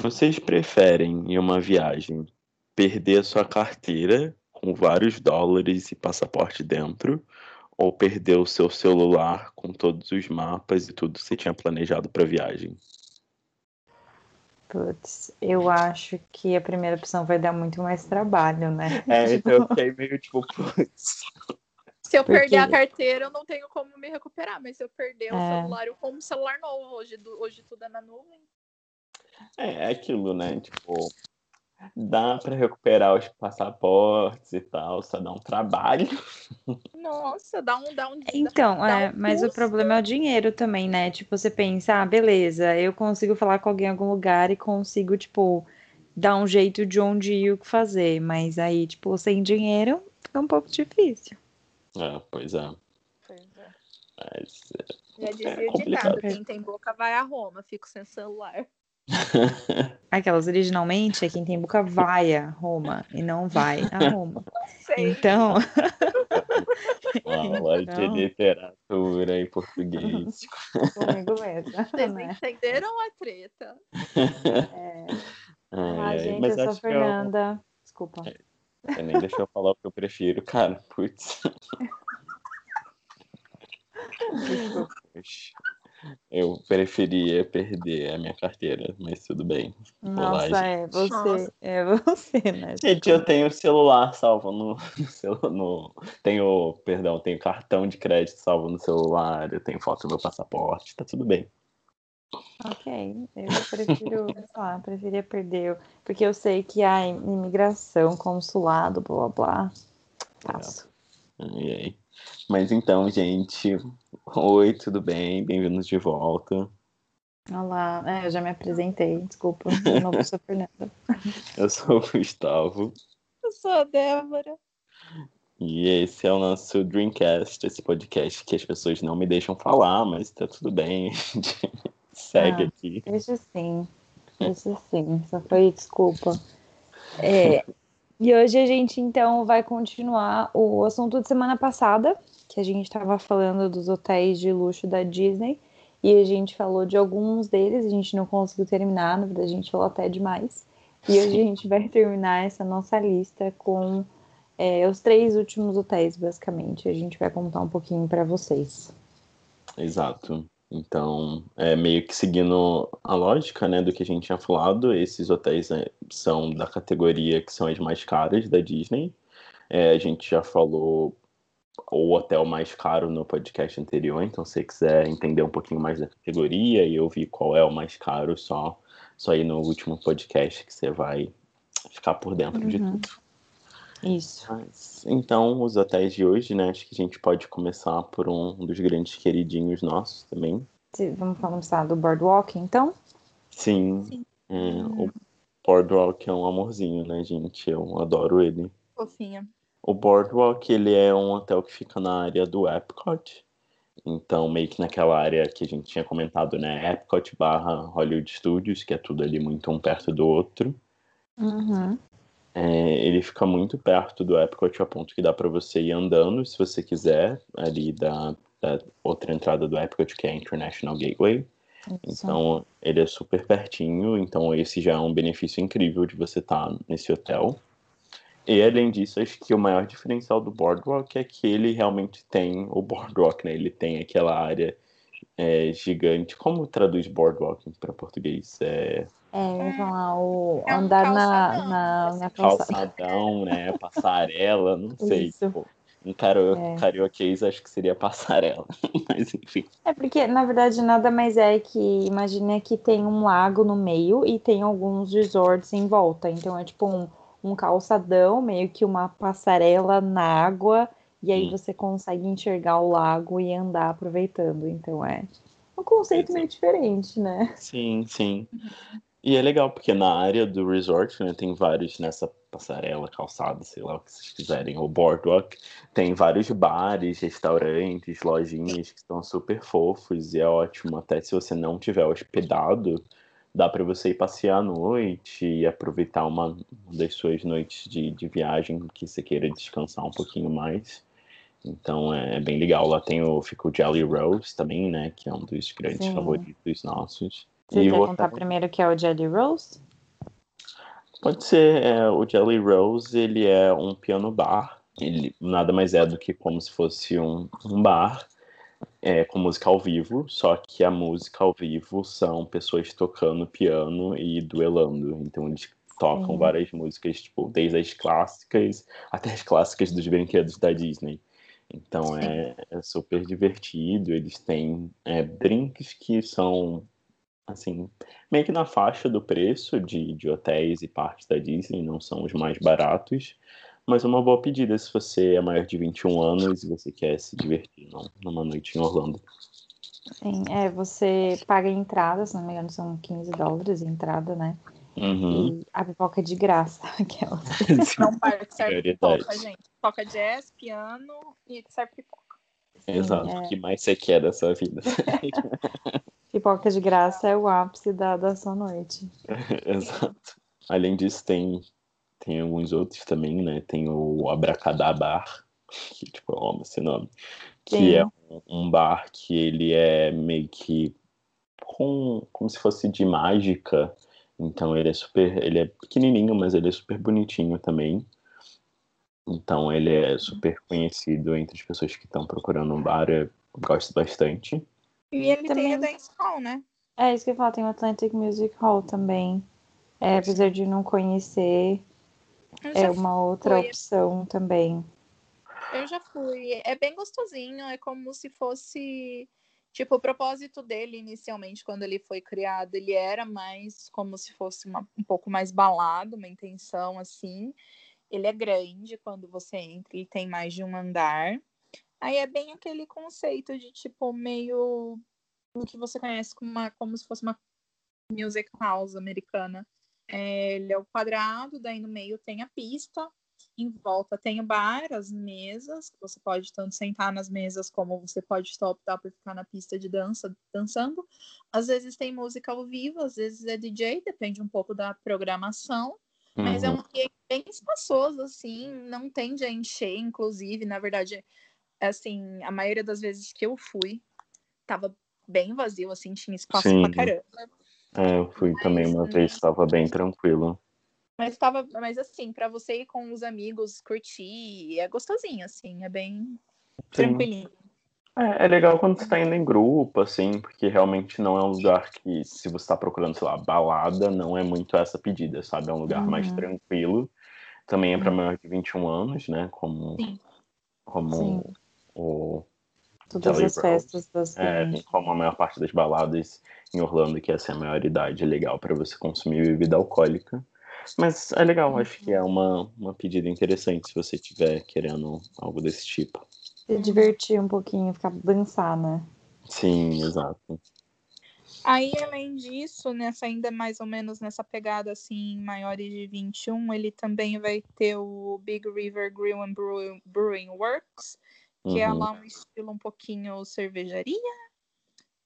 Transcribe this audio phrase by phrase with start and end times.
[0.00, 2.24] Vocês preferem em uma viagem
[2.76, 7.24] perder a sua carteira com vários dólares e passaporte dentro
[7.76, 12.08] ou perder o seu celular com todos os mapas e tudo que você tinha planejado
[12.08, 12.78] para a viagem?
[14.68, 19.02] Putz, eu acho que a primeira opção vai dar muito mais trabalho, né?
[19.08, 21.22] É, então eu fiquei meio tipo, putz.
[22.02, 22.40] Se eu Porque...
[22.40, 25.34] perder a carteira, eu não tenho como me recuperar, mas se eu perder é.
[25.34, 26.94] o celular, eu como um celular novo.
[26.94, 28.40] Hoje, hoje tudo é na nuvem.
[29.56, 30.60] É, é aquilo, né?
[30.60, 31.08] Tipo,
[31.96, 36.08] dá para recuperar os passaportes e tal, só dá um trabalho.
[36.94, 37.94] Nossa, dá um.
[37.94, 41.10] Dá um então, dá é, um mas o problema é o dinheiro também, né?
[41.10, 45.16] Tipo, você pensa, ah, beleza, eu consigo falar com alguém em algum lugar e consigo,
[45.16, 45.66] tipo,
[46.16, 48.20] dar um jeito de onde ir o que fazer.
[48.20, 51.36] Mas aí, tipo, sem dinheiro, fica um pouco difícil.
[51.96, 52.70] É, pois é.
[53.26, 53.68] Pois é.
[54.18, 58.04] Mas, é, Já dizia é o ditado, quem tem boca vai a Roma, fico sem
[58.04, 58.66] celular.
[60.10, 64.44] Aquelas originalmente é quem tem boca vai a Roma e não vai a Roma.
[64.96, 65.54] Então.
[67.24, 68.12] Aula então...
[68.12, 70.40] de literatura em português.
[70.94, 71.72] Comigo mesmo.
[71.90, 72.30] Vocês né?
[72.32, 73.76] entenderam a treta?
[74.16, 75.06] É.
[75.70, 77.52] Ah, gente, mas eu sou Fernanda.
[77.52, 77.64] Eu...
[77.82, 78.22] Desculpa.
[78.86, 80.82] É, nem deixa eu falar o que eu prefiro, cara.
[80.94, 81.42] Putz.
[84.46, 84.94] Desculpa.
[86.30, 89.74] Eu preferia perder a minha carteira, mas tudo bem.
[90.02, 91.52] Nossa, é você, Nossa.
[91.60, 92.74] é você, né?
[92.82, 94.76] Gente, eu tenho celular salvo no,
[95.42, 100.08] no, no, tenho, perdão, tenho cartão de crédito salvo no celular, eu tenho foto do
[100.08, 101.48] meu passaporte, tá tudo bem.
[102.64, 109.28] Ok, eu prefiro, sei lá, preferia perder, porque eu sei que a imigração, consulado, blá
[109.28, 109.72] blá blá.
[110.44, 110.88] Passo.
[111.38, 111.44] É.
[111.46, 111.96] E aí?
[112.48, 113.76] Mas então, gente,
[114.26, 115.44] oi, tudo bem?
[115.44, 116.68] Bem-vindos de volta.
[117.50, 120.90] Olá, é, eu já me apresentei, desculpa, eu não sou Fernanda.
[121.56, 122.92] eu sou o Gustavo.
[123.42, 124.56] Eu sou a Débora.
[125.60, 130.04] E esse é o nosso Dreamcast, esse podcast que as pessoas não me deixam falar,
[130.04, 131.72] mas tá tudo bem, a gente
[132.12, 133.02] segue ah, aqui.
[133.04, 133.88] Deixa sim,
[134.38, 136.38] deixa sim, só foi desculpa.
[137.18, 137.64] É,
[138.20, 142.16] e hoje a gente então vai continuar o assunto de semana passada,
[142.48, 145.58] que a gente estava falando dos hotéis de luxo da Disney,
[146.02, 149.56] e a gente falou de alguns deles, a gente não conseguiu terminar, na verdade a
[149.56, 150.66] gente falou até demais.
[151.08, 154.04] E hoje a gente vai terminar essa nossa lista com
[154.56, 156.88] é, os três últimos hotéis, basicamente.
[156.88, 158.94] A gente vai contar um pouquinho para vocês.
[159.76, 160.44] Exato.
[160.70, 165.30] Então, é meio que seguindo a lógica, né, do que a gente tinha falado, esses
[165.30, 169.12] hotéis né, são da categoria que são as mais caras da Disney.
[169.70, 171.16] É, a gente já falou
[171.90, 176.00] o hotel mais caro no podcast anterior, então se você quiser entender um pouquinho mais
[176.00, 178.78] da categoria e ouvir qual é o mais caro, só,
[179.16, 181.32] só ir no último podcast que você vai
[181.90, 182.68] ficar por dentro uhum.
[182.68, 183.08] de tudo.
[184.02, 184.46] Isso.
[184.52, 186.70] Mas, então, os hotéis de hoje, né?
[186.70, 190.66] Acho que a gente pode começar por um dos grandes queridinhos nossos também.
[191.16, 192.94] Vamos começar do Boardwalk, então?
[193.50, 194.04] Sim.
[194.04, 194.24] Sim.
[194.48, 195.10] É, o
[195.66, 197.70] Boardwalk é um amorzinho, né, gente?
[197.70, 198.70] Eu adoro ele.
[198.94, 199.46] Fofinha.
[199.82, 203.44] O Boardwalk, ele é um hotel que fica na área do Epcot.
[204.04, 206.92] Então, meio que naquela área que a gente tinha comentado, né?
[206.92, 210.74] Epcot barra Hollywood Studios, que é tudo ali muito um perto do outro.
[211.36, 211.98] Uhum.
[212.60, 216.44] É, ele fica muito perto do Epcot, a ponto que dá para você ir andando,
[216.44, 221.46] se você quiser, ali da, da, outra entrada do Epcot, que é a International Gateway.
[222.04, 222.26] Isso.
[222.26, 226.68] Então, ele é super pertinho, então esse já é um benefício incrível de você estar
[226.68, 227.56] tá nesse hotel.
[228.44, 232.66] E além disso, acho que o maior diferencial do Boardwalk é que ele realmente tem
[232.70, 233.54] o Boardwalk, né?
[233.54, 234.76] Ele tem aquela área
[235.36, 236.34] é, gigante.
[236.34, 238.58] Como traduz Boardwalk para português?
[238.60, 243.72] É é, falar, o é um andar na, na, na calçadão, né?
[243.78, 245.30] Passarela, não sei.
[245.32, 245.66] Tipo,
[246.04, 246.76] um caro, é.
[246.76, 248.64] carioquês acho que seria passarela,
[249.08, 249.64] mas enfim.
[249.84, 254.24] É porque, na verdade, nada mais é que, imagina que tem um lago no meio
[254.24, 256.30] e tem alguns resorts em volta.
[256.30, 257.08] Então é tipo um,
[257.42, 260.88] um calçadão, meio que uma passarela na água,
[261.22, 261.50] e aí hum.
[261.50, 264.68] você consegue enxergar o lago e andar aproveitando.
[264.68, 265.24] Então é
[265.76, 267.52] um conceito meio diferente, né?
[267.56, 268.46] Sim, sim.
[269.22, 273.82] E é legal, porque na área do resort, né, tem vários nessa passarela, calçada, sei
[273.82, 275.56] lá o que vocês quiserem, o boardwalk,
[275.92, 280.96] tem vários bares, restaurantes, lojinhas que estão super fofos e é ótimo.
[280.96, 283.02] Até se você não tiver hospedado,
[283.54, 286.56] dá para você ir passear à noite e aproveitar uma
[286.92, 291.04] das suas noites de, de viagem que você queira descansar um pouquinho mais.
[291.64, 292.86] Então é bem legal.
[292.86, 295.12] Lá tem o, fica o Jelly Rose também, né?
[295.14, 296.14] Que é um dos grandes Sim.
[296.14, 297.46] favoritos nossos.
[297.70, 299.80] Você e quer contar primeiro que é o Jelly Rose?
[301.20, 301.82] Pode ser.
[301.82, 304.80] É, o Jelly Rose, ele é um piano bar.
[305.00, 308.26] Ele nada mais é do que como se fosse um, um bar
[309.00, 314.16] é, com música ao vivo, só que a música ao vivo são pessoas tocando piano
[314.16, 315.20] e duelando.
[315.22, 316.38] Então eles tocam Sim.
[316.38, 321.20] várias músicas, tipo, desde as clássicas até as clássicas dos brinquedos da Disney.
[321.72, 324.12] Então é, é, super divertido.
[324.12, 326.82] Eles têm é, drinks que são
[327.52, 327.88] assim,
[328.30, 332.24] meio que na faixa do preço de, de hotéis e parques da Disney, não são
[332.24, 333.36] os mais baratos,
[333.86, 337.18] mas é uma boa pedida se você é maior de 21 anos e você quer
[337.18, 339.20] se divertir não, numa noite em Orlando.
[340.14, 344.56] Sim, é, você paga entrada, se não me engano, são 15 dólares a entrada, né?
[344.96, 345.60] Uhum.
[345.60, 347.40] E a pipoca é de graça, aquela.
[347.98, 349.58] Não parque serve pipoca, gente.
[349.74, 352.36] Pipoca jazz, piano e serve pipoca.
[352.86, 353.28] Exato.
[353.28, 353.38] É...
[353.38, 354.80] O que mais você quer da sua vida?
[356.32, 359.08] Pipoca de graça é o ápice da, da sua noite.
[359.64, 360.36] Exato.
[360.68, 361.62] Além disso, tem,
[362.18, 363.62] tem alguns outros também, né?
[363.66, 365.24] Tem o Abracadabar,
[365.68, 367.08] que tipo, eu amo esse nome.
[367.64, 367.94] Que Sim.
[367.94, 370.94] é um, um, bar que ele é meio que
[371.64, 373.94] com, como se fosse de mágica.
[374.38, 375.42] Então ele é super.
[375.42, 378.06] Ele é pequenininho, mas ele é super bonitinho também.
[379.26, 383.08] Então ele é super conhecido entre as pessoas que estão procurando um bar.
[383.08, 384.62] Eu gosto bastante.
[385.10, 385.64] E ele também...
[385.64, 386.62] tem a Dance Hall, né?
[386.96, 389.42] É isso que eu falo, tem o Atlantic Music Hall também.
[390.00, 391.80] É, apesar de não conhecer,
[392.74, 393.66] é uma outra fui.
[393.66, 394.84] opção também.
[395.72, 396.60] Eu já fui.
[396.64, 399.28] É bem gostosinho, é como se fosse.
[399.72, 404.68] Tipo, o propósito dele inicialmente, quando ele foi criado, ele era mais como se fosse
[404.68, 407.54] uma, um pouco mais balado, uma intenção assim.
[408.10, 411.38] Ele é grande quando você entra, ele tem mais de um andar.
[412.00, 414.98] Aí é bem aquele conceito de tipo meio
[415.54, 417.38] o que você conhece como, uma, como se fosse uma
[418.10, 419.66] music house americana.
[420.08, 423.10] É, ele é o quadrado, daí no meio tem a pista,
[423.56, 428.00] em volta tem o bar, as mesas, que você pode tanto sentar nas mesas como
[428.00, 431.06] você pode optar por ficar na pista de dança dançando.
[431.52, 435.98] Às vezes tem música ao vivo, às vezes é DJ, depende um pouco da programação.
[436.36, 436.80] Mas é um uhum.
[436.80, 441.24] ambiente bem espaçoso, assim, não tende a encher, inclusive, na verdade,
[441.80, 444.02] assim, a maioria das vezes que eu fui,
[444.66, 444.94] tava
[445.26, 446.82] bem vazio, assim, tinha espaço Sim.
[446.82, 447.22] pra caramba.
[447.96, 450.58] É, eu fui mas, também uma vez, estava bem tranquilo.
[451.18, 455.88] Mas tava, mas assim, para você ir com os amigos curtir, é gostosinho, assim, é
[455.88, 456.38] bem
[456.92, 457.08] Sim.
[457.08, 457.50] tranquilinho.
[458.16, 461.52] É, é, legal quando você tá indo em grupo, assim, porque realmente não é um
[461.52, 465.70] lugar que, se você tá procurando, sei lá, balada, não é muito essa pedida, sabe?
[465.70, 466.10] É um lugar uhum.
[466.10, 467.08] mais tranquilo.
[467.66, 469.48] Também é para maior de 21 anos, né?
[469.52, 470.18] Como, Sim.
[470.84, 471.54] como Sim
[471.98, 472.44] o
[473.08, 476.42] Todas as festas das É, como a maior parte das baladas
[476.74, 480.44] em Orlando, que essa é a maior idade legal para você consumir bebida alcoólica.
[480.98, 485.60] Mas é legal, acho que é uma, uma pedida interessante se você estiver querendo algo
[485.60, 486.26] desse tipo.
[486.66, 489.02] Se divertir um pouquinho, ficar dançar, né?
[489.46, 490.60] Sim, exato.
[491.64, 496.90] Aí, além disso, nessa ainda mais ou menos nessa pegada assim, maiores de 21, ele
[496.90, 499.54] também vai ter o Big River Grill and
[500.04, 501.18] Brewing Works,
[501.72, 501.94] que é uhum.
[501.94, 504.34] é lá um estilo um pouquinho cervejaria,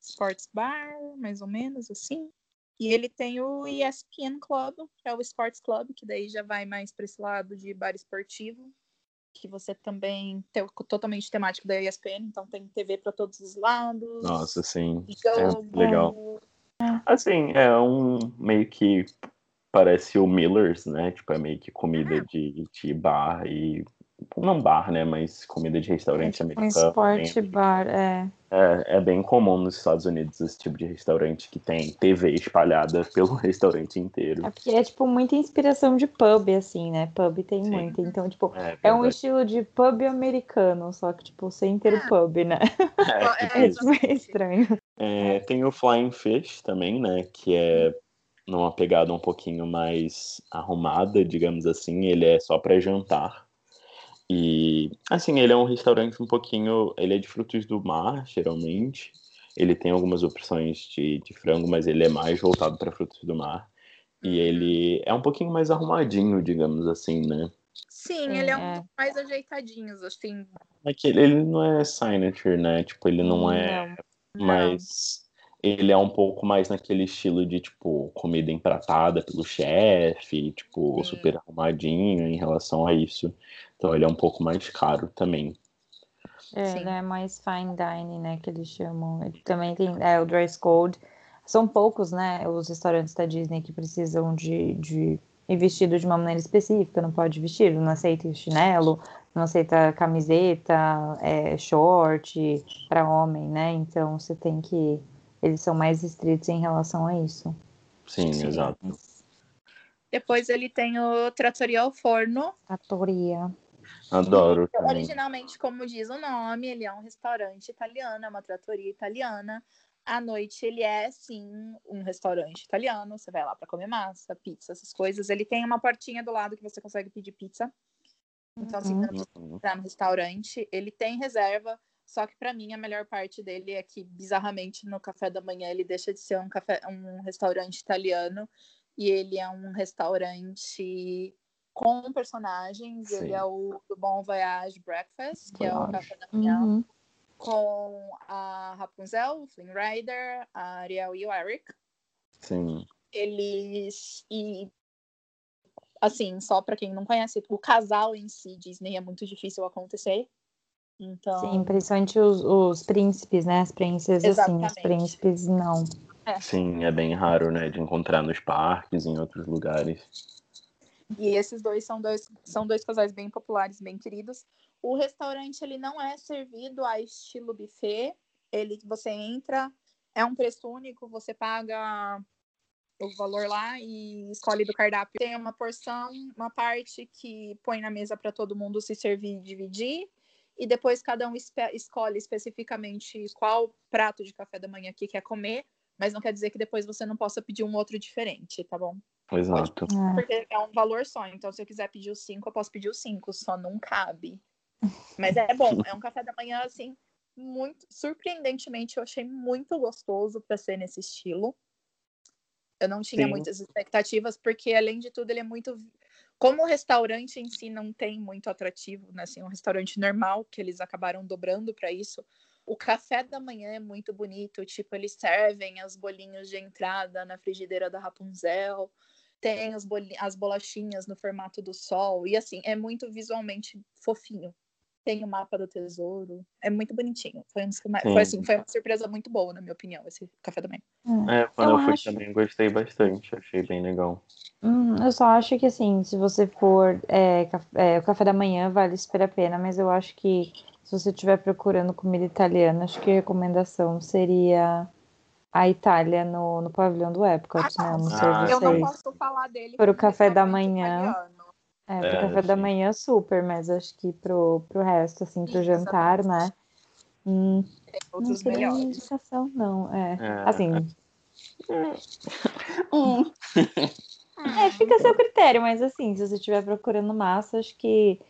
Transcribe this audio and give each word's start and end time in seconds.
sports 0.00 0.48
bar, 0.52 0.94
mais 1.16 1.40
ou 1.40 1.48
menos 1.48 1.90
assim. 1.90 2.30
E 2.80 2.92
ele 2.92 3.08
tem 3.08 3.40
o 3.40 3.66
ESPN 3.66 4.38
Club, 4.40 4.74
que 4.96 5.08
é 5.08 5.14
o 5.14 5.20
Sports 5.20 5.60
Club, 5.60 5.90
que 5.94 6.04
daí 6.04 6.28
já 6.28 6.42
vai 6.42 6.64
mais 6.64 6.92
para 6.92 7.04
esse 7.04 7.20
lado 7.20 7.56
de 7.56 7.72
bar 7.72 7.94
esportivo, 7.94 8.72
que 9.32 9.46
você 9.46 9.74
também 9.74 10.44
tem 10.52 10.66
totalmente 10.88 11.30
temático 11.30 11.68
da 11.68 11.80
ESPN, 11.80 12.26
então 12.26 12.46
tem 12.46 12.66
TV 12.68 12.98
para 12.98 13.12
todos 13.12 13.38
os 13.40 13.56
lados. 13.56 14.24
Nossa, 14.24 14.62
sim. 14.62 15.06
é 15.26 15.78
legal. 15.78 16.40
Assim, 17.06 17.52
é 17.52 17.76
um 17.78 18.18
meio 18.36 18.68
que 18.68 19.06
parece 19.70 20.18
o 20.18 20.26
Miller's, 20.26 20.84
né? 20.84 21.12
Tipo, 21.12 21.32
é 21.32 21.38
meio 21.38 21.58
que 21.58 21.70
comida 21.70 22.16
ah. 22.16 22.24
de, 22.24 22.64
de 22.72 22.94
bar 22.94 23.46
e 23.46 23.84
não 24.36 24.60
bar, 24.60 24.90
né? 24.90 25.04
Mas 25.04 25.44
comida 25.44 25.80
de 25.80 25.88
restaurante 25.90 26.40
é, 26.40 26.44
americano. 26.44 26.66
Um 26.66 26.88
esporte 26.88 27.40
bem, 27.40 27.50
bar, 27.50 27.86
é. 27.86 28.28
é. 28.50 28.96
É 28.96 29.00
bem 29.00 29.22
comum 29.22 29.58
nos 29.58 29.76
Estados 29.76 30.06
Unidos 30.06 30.40
esse 30.40 30.58
tipo 30.58 30.76
de 30.76 30.86
restaurante 30.86 31.48
que 31.50 31.58
tem 31.58 31.92
TV 31.92 32.32
espalhada 32.32 33.04
pelo 33.14 33.34
restaurante 33.34 33.98
inteiro. 33.98 34.46
É 34.46 34.50
porque 34.50 34.70
é 34.70 34.82
tipo 34.82 35.06
muita 35.06 35.36
inspiração 35.36 35.96
de 35.96 36.06
pub, 36.06 36.48
assim, 36.56 36.90
né? 36.90 37.10
Pub 37.14 37.42
tem 37.44 37.64
Sim. 37.64 37.70
muito. 37.70 38.00
Então, 38.00 38.28
tipo, 38.28 38.52
é, 38.54 38.78
é, 38.82 38.92
um 38.92 39.04
estilo 39.04 39.44
de 39.44 39.62
pub 39.62 40.02
americano, 40.02 40.92
só 40.92 41.12
que, 41.12 41.24
tipo, 41.24 41.50
sem 41.50 41.78
ter 41.78 41.94
o 41.94 41.98
ah. 41.98 42.08
pub, 42.08 42.36
né? 42.44 42.58
É, 42.98 43.64
é, 43.64 43.68
tipo, 43.70 44.06
é 44.06 44.12
estranho. 44.12 44.78
É, 44.98 45.40
tem 45.40 45.64
o 45.64 45.72
Flying 45.72 46.10
Fish 46.10 46.62
também, 46.62 47.00
né? 47.00 47.26
Que 47.32 47.54
é 47.54 47.94
numa 48.46 48.72
pegada 48.72 49.12
um 49.12 49.18
pouquinho 49.18 49.66
mais 49.66 50.40
arrumada, 50.50 51.24
digamos 51.24 51.66
assim. 51.66 52.06
Ele 52.06 52.24
é 52.24 52.40
só 52.40 52.58
para 52.58 52.80
jantar. 52.80 53.46
E, 54.34 54.90
assim, 55.10 55.38
ele 55.38 55.52
é 55.52 55.56
um 55.56 55.64
restaurante 55.64 56.22
um 56.22 56.26
pouquinho. 56.26 56.94
Ele 56.96 57.14
é 57.14 57.18
de 57.18 57.28
frutos 57.28 57.66
do 57.66 57.82
mar, 57.84 58.26
geralmente. 58.26 59.12
Ele 59.54 59.74
tem 59.74 59.92
algumas 59.92 60.22
opções 60.22 60.78
de, 60.88 61.18
de 61.18 61.34
frango, 61.34 61.68
mas 61.68 61.86
ele 61.86 62.02
é 62.04 62.08
mais 62.08 62.40
voltado 62.40 62.78
para 62.78 62.90
frutos 62.90 63.22
do 63.24 63.34
mar. 63.34 63.68
E 64.22 64.28
uhum. 64.28 64.34
ele 64.34 65.02
é 65.04 65.12
um 65.12 65.20
pouquinho 65.20 65.52
mais 65.52 65.70
arrumadinho, 65.70 66.42
digamos 66.42 66.86
assim, 66.86 67.26
né? 67.26 67.50
Sim, 67.90 68.38
ele 68.38 68.50
é 68.50 68.56
um 68.56 68.60
é. 68.60 68.84
mais 68.96 69.16
ajeitadinho, 69.18 69.94
assim. 70.06 70.46
É 70.84 70.94
que 70.94 71.08
ele, 71.08 71.20
ele 71.20 71.44
não 71.44 71.62
é 71.62 71.84
signature, 71.84 72.56
né? 72.56 72.84
Tipo, 72.84 73.08
ele 73.08 73.22
não 73.22 73.52
é. 73.52 73.94
Não, 74.34 74.46
mas 74.46 75.30
ele 75.62 75.92
é 75.92 75.96
um 75.96 76.08
pouco 76.08 76.44
mais 76.44 76.68
naquele 76.68 77.04
estilo 77.04 77.46
de, 77.46 77.60
tipo, 77.60 78.10
comida 78.14 78.50
empratada 78.50 79.22
pelo 79.22 79.44
chefe, 79.44 80.52
tipo, 80.52 80.96
Sim. 80.96 81.10
super 81.10 81.36
arrumadinho 81.36 82.26
em 82.26 82.36
relação 82.36 82.86
a 82.86 82.92
isso. 82.92 83.32
Então 83.76 83.94
ele 83.94 84.04
é 84.04 84.08
um 84.08 84.14
pouco 84.14 84.42
mais 84.42 84.68
caro 84.70 85.08
também. 85.14 85.54
É, 86.54 86.78
ele 86.78 86.88
é 86.88 87.02
mais 87.02 87.40
fine 87.40 87.74
dining, 87.76 88.20
né, 88.20 88.38
que 88.42 88.50
eles 88.50 88.68
chamam. 88.68 89.24
Ele 89.24 89.40
também 89.44 89.74
tem 89.74 89.94
é, 90.00 90.20
o 90.20 90.26
dress 90.26 90.58
code. 90.58 90.98
São 91.46 91.66
poucos, 91.66 92.12
né, 92.12 92.46
os 92.48 92.68
restaurantes 92.68 93.14
da 93.14 93.26
Disney 93.26 93.62
que 93.62 93.72
precisam 93.72 94.34
de, 94.34 94.74
de 94.74 95.18
ir 95.48 95.56
vestido 95.56 95.98
de 95.98 96.06
uma 96.06 96.16
maneira 96.16 96.40
específica, 96.40 97.02
não 97.02 97.10
pode 97.10 97.40
vestir, 97.40 97.72
não 97.72 97.90
aceita 97.90 98.32
chinelo, 98.32 99.00
não 99.34 99.42
aceita 99.42 99.92
camiseta, 99.92 101.18
é, 101.20 101.56
short 101.56 102.64
para 102.88 103.08
homem, 103.08 103.48
né? 103.48 103.72
Então 103.72 104.18
você 104.18 104.34
tem 104.34 104.60
que. 104.60 105.00
Eles 105.42 105.60
são 105.60 105.74
mais 105.74 106.02
estritos 106.02 106.48
em 106.48 106.60
relação 106.60 107.06
a 107.06 107.18
isso. 107.18 107.54
Sim, 108.06 108.32
Sim. 108.32 108.46
exato. 108.46 108.78
Depois 110.10 110.48
ele 110.48 110.68
tem 110.68 110.98
o 110.98 111.30
Trattoria 111.32 111.80
ao 111.80 111.90
Forno. 111.90 112.54
Trattoria. 112.66 113.50
Adoro. 114.10 114.68
Também. 114.68 114.96
Originalmente, 114.96 115.58
como 115.58 115.86
diz 115.86 116.10
o 116.10 116.18
nome, 116.18 116.68
ele 116.68 116.84
é 116.84 116.92
um 116.92 117.00
restaurante 117.00 117.70
italiano, 117.70 118.24
é 118.24 118.28
uma 118.28 118.42
trattoria 118.42 118.90
italiana. 118.90 119.64
À 120.04 120.20
noite 120.20 120.66
ele 120.66 120.82
é 120.82 121.10
sim 121.10 121.50
um 121.86 122.02
restaurante 122.02 122.62
italiano. 122.62 123.16
Você 123.16 123.30
vai 123.30 123.44
lá 123.44 123.56
para 123.56 123.66
comer 123.66 123.86
massa, 123.86 124.36
pizza, 124.36 124.72
essas 124.72 124.92
coisas. 124.92 125.30
Ele 125.30 125.44
tem 125.44 125.64
uma 125.64 125.80
portinha 125.80 126.22
do 126.22 126.30
lado 126.30 126.56
que 126.56 126.62
você 126.62 126.80
consegue 126.80 127.08
pedir 127.08 127.32
pizza. 127.32 127.72
Então, 128.58 128.78
assim, 128.78 128.94
uhum. 128.94 129.06
você 129.06 129.24
não 129.38 129.56
entrar 129.56 129.76
no 129.76 129.82
restaurante. 129.82 130.68
Ele 130.70 130.90
tem 130.90 131.18
reserva, 131.18 131.80
só 132.12 132.26
que 132.26 132.36
para 132.36 132.52
mim 132.52 132.74
a 132.74 132.76
melhor 132.76 133.06
parte 133.06 133.42
dele 133.42 133.72
é 133.72 133.82
que, 133.82 134.04
bizarramente, 134.04 134.86
no 134.86 135.00
café 135.00 135.30
da 135.30 135.40
manhã 135.40 135.70
ele 135.70 135.82
deixa 135.82 136.12
de 136.12 136.20
ser 136.20 136.38
um, 136.38 136.46
café, 136.46 136.78
um 136.86 137.22
restaurante 137.22 137.78
italiano 137.78 138.46
e 138.98 139.10
ele 139.10 139.38
é 139.38 139.48
um 139.48 139.72
restaurante 139.72 141.34
com 141.72 142.12
personagens. 142.12 143.08
Sim. 143.08 143.16
Ele 143.16 143.32
é 143.32 143.42
o 143.42 143.80
do 143.88 143.96
Bon 143.96 144.22
Voyage 144.22 144.78
Breakfast, 144.80 145.56
que 145.56 145.64
é 145.64 145.74
o 145.74 145.90
café 145.90 146.14
da 146.18 146.28
manhã, 146.30 146.60
uhum. 146.60 146.84
com 147.38 148.10
a 148.28 148.74
Rapunzel, 148.74 149.44
o 149.44 149.46
Flynn 149.46 149.72
Rider, 149.72 150.46
a 150.52 150.80
Ariel 150.80 151.16
e 151.16 151.24
o 151.24 151.32
Eric. 151.32 151.64
Sim. 152.40 152.86
Eles. 153.10 154.26
E 154.30 154.70
assim, 155.98 156.38
só 156.42 156.60
para 156.60 156.76
quem 156.76 156.92
não 156.92 157.06
conhece, 157.06 157.42
o 157.48 157.58
casal 157.58 158.14
em 158.14 158.28
si, 158.28 158.54
Disney, 158.58 158.98
é 158.98 159.00
muito 159.00 159.24
difícil 159.24 159.64
acontecer. 159.64 160.28
Então... 161.04 161.40
Sim, 161.40 161.64
principalmente 161.64 162.18
os, 162.18 162.42
os 162.44 162.82
príncipes, 162.82 163.44
né? 163.44 163.60
As 163.60 163.72
princesas, 163.72 164.24
Exatamente. 164.24 164.64
assim, 164.64 164.76
os 164.76 164.82
príncipes 164.82 165.46
não. 165.46 165.84
É. 166.24 166.40
Sim, 166.40 166.84
é 166.84 166.92
bem 166.92 167.14
raro, 167.14 167.50
né, 167.50 167.68
de 167.68 167.80
encontrar 167.80 168.22
nos 168.22 168.38
parques, 168.38 169.04
em 169.06 169.18
outros 169.18 169.46
lugares. 169.46 170.00
E 171.18 171.28
esses 171.30 171.60
dois 171.60 171.84
são 171.84 172.00
dois, 172.00 172.30
são 172.44 172.66
dois 172.66 172.84
casais 172.84 173.12
bem 173.12 173.28
populares, 173.28 173.80
bem 173.80 173.98
queridos. 173.98 174.46
O 174.80 174.96
restaurante, 174.96 175.62
ele 175.62 175.78
não 175.78 176.00
é 176.00 176.16
servido 176.16 176.84
a 176.84 177.00
estilo 177.00 177.52
buffet. 177.52 178.14
Ele, 178.50 178.78
você 178.84 179.10
entra, 179.10 179.70
é 180.14 180.24
um 180.24 180.34
preço 180.34 180.68
único, 180.68 181.08
você 181.08 181.34
paga 181.34 182.22
o 183.00 183.16
valor 183.16 183.48
lá 183.48 183.78
e 183.80 184.30
escolhe 184.30 184.64
do 184.64 184.72
cardápio. 184.72 185.18
Tem 185.18 185.36
uma 185.36 185.52
porção, 185.52 186.10
uma 186.36 186.50
parte 186.50 187.08
que 187.12 187.58
põe 187.62 187.80
na 187.80 187.90
mesa 187.90 188.16
para 188.16 188.30
todo 188.30 188.56
mundo 188.56 188.80
se 188.80 188.94
servir 188.94 189.38
e 189.38 189.40
dividir. 189.40 190.08
E 190.62 190.66
depois 190.66 191.02
cada 191.02 191.28
um 191.28 191.34
escolhe 191.34 192.16
especificamente 192.16 193.24
qual 193.34 193.74
prato 193.90 194.22
de 194.22 194.32
café 194.32 194.60
da 194.60 194.68
manhã 194.68 194.92
que 194.92 195.08
quer 195.08 195.20
comer, 195.20 195.66
mas 195.98 196.12
não 196.12 196.20
quer 196.20 196.32
dizer 196.32 196.50
que 196.50 196.56
depois 196.56 196.86
você 196.86 197.04
não 197.04 197.16
possa 197.16 197.42
pedir 197.42 197.64
um 197.64 197.74
outro 197.74 197.98
diferente, 197.98 198.62
tá 198.62 198.78
bom? 198.78 198.96
Exato. 199.32 199.88
Pode, 199.88 200.14
porque 200.14 200.46
é 200.48 200.58
um 200.60 200.70
valor 200.70 201.04
só. 201.04 201.26
Então, 201.26 201.50
se 201.50 201.60
eu 201.60 201.66
quiser 201.66 201.88
pedir 201.90 202.12
os 202.12 202.24
cinco, 202.24 202.48
eu 202.48 202.52
posso 202.52 202.70
pedir 202.70 202.88
os 202.88 203.02
cinco, 203.02 203.32
só 203.32 203.56
não 203.56 203.76
cabe. 203.76 204.40
Mas 205.18 205.36
é 205.36 205.52
bom, 205.52 205.80
é 205.84 205.92
um 205.92 205.98
café 205.98 206.22
da 206.22 206.32
manhã, 206.38 206.60
assim, 206.60 206.96
muito 207.36 207.84
surpreendentemente, 207.90 208.98
eu 208.98 209.02
achei 209.02 209.24
muito 209.24 209.76
gostoso 209.80 210.40
para 210.40 210.56
ser 210.56 210.76
nesse 210.76 211.00
estilo. 211.00 211.56
Eu 212.78 212.88
não 212.88 213.00
tinha 213.00 213.26
Sim. 213.26 213.30
muitas 213.30 213.58
expectativas, 213.58 214.36
porque 214.36 214.72
além 214.72 215.00
de 215.00 215.10
tudo, 215.10 215.28
ele 215.28 215.40
é 215.40 215.44
muito. 215.44 215.76
Como 216.42 216.64
o 216.64 216.66
restaurante 216.66 217.38
em 217.38 217.48
si 217.48 217.70
não 217.70 217.92
tem 217.92 218.18
muito 218.18 218.50
atrativo, 218.50 219.12
né? 219.12 219.22
Assim, 219.22 219.40
um 219.44 219.46
restaurante 219.46 220.00
normal, 220.00 220.44
que 220.44 220.60
eles 220.60 220.80
acabaram 220.80 221.24
dobrando 221.24 221.72
para 221.72 221.92
isso. 221.92 222.20
O 222.66 222.76
café 222.76 223.22
da 223.22 223.38
manhã 223.38 223.68
é 223.74 223.78
muito 223.78 224.12
bonito, 224.12 224.64
tipo, 224.64 224.92
eles 224.96 225.12
servem 225.12 225.80
os 225.84 225.94
bolinhos 225.94 226.48
de 226.48 226.56
entrada 226.56 227.24
na 227.24 227.38
frigideira 227.38 227.88
da 227.88 228.00
Rapunzel, 228.00 228.90
tem 229.40 229.72
as, 229.72 229.86
as 230.18 230.34
bolachinhas 230.34 231.06
no 231.06 231.14
formato 231.14 231.62
do 231.62 231.72
sol, 231.72 232.26
e 232.26 232.36
assim, 232.36 232.60
é 232.64 232.74
muito 232.74 233.08
visualmente 233.08 233.80
fofinho 234.04 234.52
tem 235.04 235.24
o 235.24 235.28
mapa 235.28 235.58
do 235.58 235.66
tesouro. 235.66 236.44
É 236.62 236.70
muito 236.70 236.94
bonitinho. 236.94 237.44
Foi, 237.52 237.64
um, 237.64 237.70
foi, 237.72 238.22
assim, 238.22 238.42
foi 238.44 238.56
uma 238.56 238.64
surpresa 238.66 239.06
muito 239.08 239.30
boa, 239.30 239.52
na 239.52 239.60
minha 239.60 239.72
opinião, 239.72 240.02
esse 240.06 240.28
café 240.42 240.60
da 240.60 240.68
manhã. 240.68 240.82
É, 241.30 241.46
quando 241.54 241.70
eu, 241.70 241.78
eu 241.78 241.84
fui 241.84 241.92
acho... 241.94 242.04
também 242.04 242.32
gostei 242.32 242.68
bastante, 242.68 243.34
achei 243.34 243.62
bem 243.62 243.82
legal. 243.82 244.22
Hum, 244.62 244.96
eu 245.02 245.10
só 245.10 245.26
acho 245.26 245.58
que 245.58 245.66
assim, 245.66 246.04
se 246.04 246.16
você 246.16 246.46
for. 246.46 247.00
É, 247.08 247.48
é, 247.74 247.98
o 247.98 248.02
café 248.02 248.24
da 248.24 248.32
manhã 248.32 248.70
vale 248.70 248.96
super 248.96 249.22
a 249.22 249.28
pena, 249.28 249.58
mas 249.58 249.78
eu 249.78 249.90
acho 249.90 250.14
que 250.14 250.52
se 250.84 250.98
você 250.98 251.10
estiver 251.10 251.38
procurando 251.38 251.92
comida 251.92 252.24
italiana, 252.24 252.84
acho 252.84 253.00
que 253.00 253.10
a 253.10 253.14
recomendação 253.14 254.00
seria 254.00 254.88
a 255.52 255.68
Itália 255.68 256.24
no, 256.24 256.62
no 256.62 256.70
pavilhão 256.70 257.12
do 257.12 257.24
Epcot, 257.24 257.62
ah, 257.78 257.82
né? 257.82 257.92
Não 257.92 258.10
sei 258.10 258.28
ah, 258.28 258.46
eu 258.48 258.60
não 258.60 258.80
posso 258.80 259.12
falar 259.12 259.48
dele. 259.48 259.76
Para 259.76 259.90
o 259.90 259.94
café 259.94 260.30
da 260.30 260.46
manhã. 260.46 261.10
Italiano. 261.10 261.41
É, 261.92 262.00
pro 262.00 262.08
é, 262.08 262.20
café 262.22 262.42
sim. 262.42 262.48
da 262.48 262.56
manhã 262.56 262.92
super, 262.92 263.42
mas 263.42 263.68
acho 263.68 263.96
que 263.98 264.12
pro, 264.14 264.64
pro 264.68 264.82
resto, 264.82 265.24
assim, 265.24 265.44
pro 265.44 265.62
jantar, 265.62 266.24
né? 266.24 266.52
Hum, 267.26 267.62
não 268.12 268.34
seria 268.34 268.70
uma 268.70 268.80
indicação, 268.80 269.50
não. 269.54 269.94
É, 269.94 270.18
é. 270.20 270.48
assim. 270.48 270.70
Hum. 272.92 273.30
é, 273.56 274.70
fica 274.70 274.94
a 274.96 274.98
seu 274.98 275.14
critério, 275.14 275.60
mas 275.60 275.82
assim, 275.82 276.14
se 276.14 276.26
você 276.26 276.34
estiver 276.36 276.62
procurando 276.62 277.12
massa, 277.12 277.58
acho 277.58 277.76
que, 277.76 278.20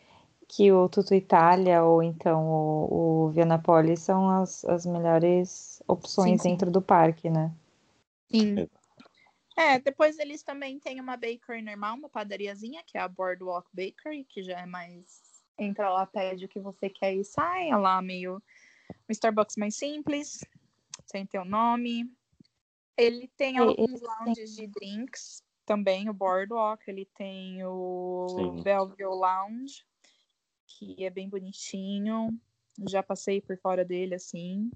que 0.47 0.71
o 0.71 0.89
Tutu 0.89 1.13
Itália 1.13 1.83
ou 1.83 2.01
então 2.01 2.45
o, 2.45 3.25
o 3.25 3.29
Vianapoli 3.29 3.95
são 3.97 4.29
as, 4.29 4.63
as 4.65 4.85
melhores 4.85 5.81
opções 5.87 6.41
sim, 6.41 6.43
sim. 6.43 6.49
dentro 6.49 6.71
do 6.71 6.81
parque, 6.81 7.29
né? 7.29 7.51
Sim. 8.31 8.67
É, 9.55 9.79
depois 9.79 10.17
eles 10.17 10.43
também 10.43 10.79
têm 10.79 10.99
uma 10.99 11.15
bakery 11.15 11.61
normal, 11.61 11.95
uma 11.95 12.09
padariazinha, 12.09 12.83
que 12.85 12.97
é 12.97 13.01
a 13.01 13.07
Boardwalk 13.07 13.67
Bakery, 13.73 14.25
que 14.25 14.41
já 14.41 14.59
é 14.61 14.65
mais. 14.65 15.21
Entra 15.57 15.89
lá, 15.89 16.05
pede 16.05 16.45
o 16.45 16.49
que 16.49 16.59
você 16.59 16.89
quer 16.89 17.13
e 17.13 17.23
sai. 17.23 17.69
É 17.69 17.75
lá 17.75 18.01
meio. 18.01 18.41
Um 19.07 19.11
Starbucks 19.11 19.55
mais 19.55 19.75
simples, 19.75 20.43
sem 21.05 21.25
ter 21.25 21.39
o 21.39 21.45
nome. 21.45 22.11
Ele 22.97 23.27
tem 23.37 23.57
alguns 23.57 24.01
lounges 24.01 24.55
de 24.55 24.67
drinks 24.67 25.43
também, 25.65 26.09
o 26.09 26.13
Boardwalk. 26.13 26.83
Ele 26.87 27.05
tem 27.15 27.63
o 27.63 28.27
Sim. 28.29 28.63
Bellevue 28.63 29.05
Lounge, 29.05 29.85
que 30.65 31.05
é 31.05 31.09
bem 31.09 31.29
bonitinho. 31.29 32.29
Já 32.89 33.03
passei 33.03 33.39
por 33.39 33.57
fora 33.57 33.85
dele, 33.85 34.15
assim. 34.15 34.71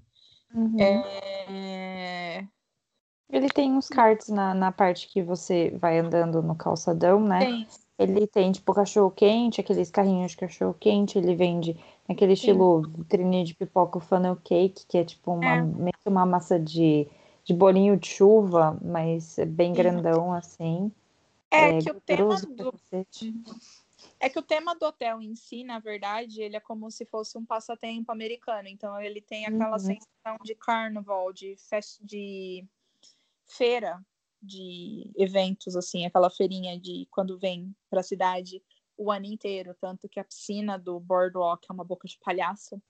Uhum. 0.54 0.80
É... 0.80 2.46
Ele 3.30 3.48
tem 3.48 3.72
uns 3.72 3.88
cards 3.88 4.28
na, 4.28 4.54
na 4.54 4.72
parte 4.72 5.06
que 5.06 5.22
você 5.22 5.70
vai 5.78 5.98
andando 5.98 6.42
no 6.42 6.54
calçadão, 6.54 7.20
né? 7.20 7.40
Sim. 7.44 7.66
Ele 7.98 8.26
tem, 8.26 8.52
tipo, 8.52 8.72
cachorro-quente, 8.72 9.60
aqueles 9.60 9.90
carrinhos 9.90 10.30
de 10.30 10.38
cachorro-quente. 10.38 11.18
Ele 11.18 11.34
vende 11.34 11.76
aquele 12.08 12.34
Sim. 12.34 12.40
estilo 12.40 12.82
vitrine 12.82 13.44
de 13.44 13.54
pipoca 13.54 14.00
funnel 14.00 14.36
cake, 14.36 14.86
que 14.86 14.98
é 14.98 15.04
tipo 15.04 15.32
uma, 15.32 15.56
é. 15.56 15.62
meio 15.62 15.94
uma 16.06 16.24
massa 16.24 16.58
de, 16.58 17.06
de 17.44 17.52
bolinho 17.52 17.96
de 17.96 18.08
chuva, 18.08 18.78
mas 18.80 19.38
é 19.38 19.44
bem 19.44 19.72
grandão, 19.72 20.32
assim. 20.32 20.90
É, 21.50 21.76
é 21.76 21.78
que 21.80 21.90
o 21.90 22.00
tema 22.00 22.36
do... 22.36 22.74
É 24.20 24.28
que 24.28 24.38
o 24.38 24.42
tema 24.42 24.74
do 24.74 24.86
hotel 24.86 25.20
em 25.20 25.34
si, 25.34 25.64
na 25.64 25.78
verdade, 25.78 26.40
ele 26.40 26.56
é 26.56 26.60
como 26.60 26.90
se 26.90 27.04
fosse 27.04 27.36
um 27.36 27.44
passatempo 27.44 28.10
americano. 28.10 28.68
Então, 28.68 29.00
ele 29.00 29.20
tem 29.20 29.44
aquela 29.44 29.72
uhum. 29.72 29.78
sensação 29.78 30.38
de 30.44 30.54
carnaval, 30.54 31.32
de 31.32 31.56
festa, 31.56 32.04
de 32.04 32.64
feira 33.48 34.00
de 34.40 35.10
eventos, 35.16 35.74
assim, 35.74 36.06
aquela 36.06 36.30
feirinha 36.30 36.78
de 36.78 37.08
quando 37.10 37.38
vem 37.38 37.74
para 37.90 38.00
a 38.00 38.04
cidade 38.04 38.62
o 38.96 39.10
ano 39.10 39.26
inteiro. 39.26 39.74
Tanto 39.80 40.08
que 40.08 40.20
a 40.20 40.24
piscina 40.24 40.78
do 40.78 41.00
Boardwalk 41.00 41.66
é 41.68 41.72
uma 41.72 41.84
boca 41.84 42.06
de 42.06 42.18
palhaço. 42.18 42.80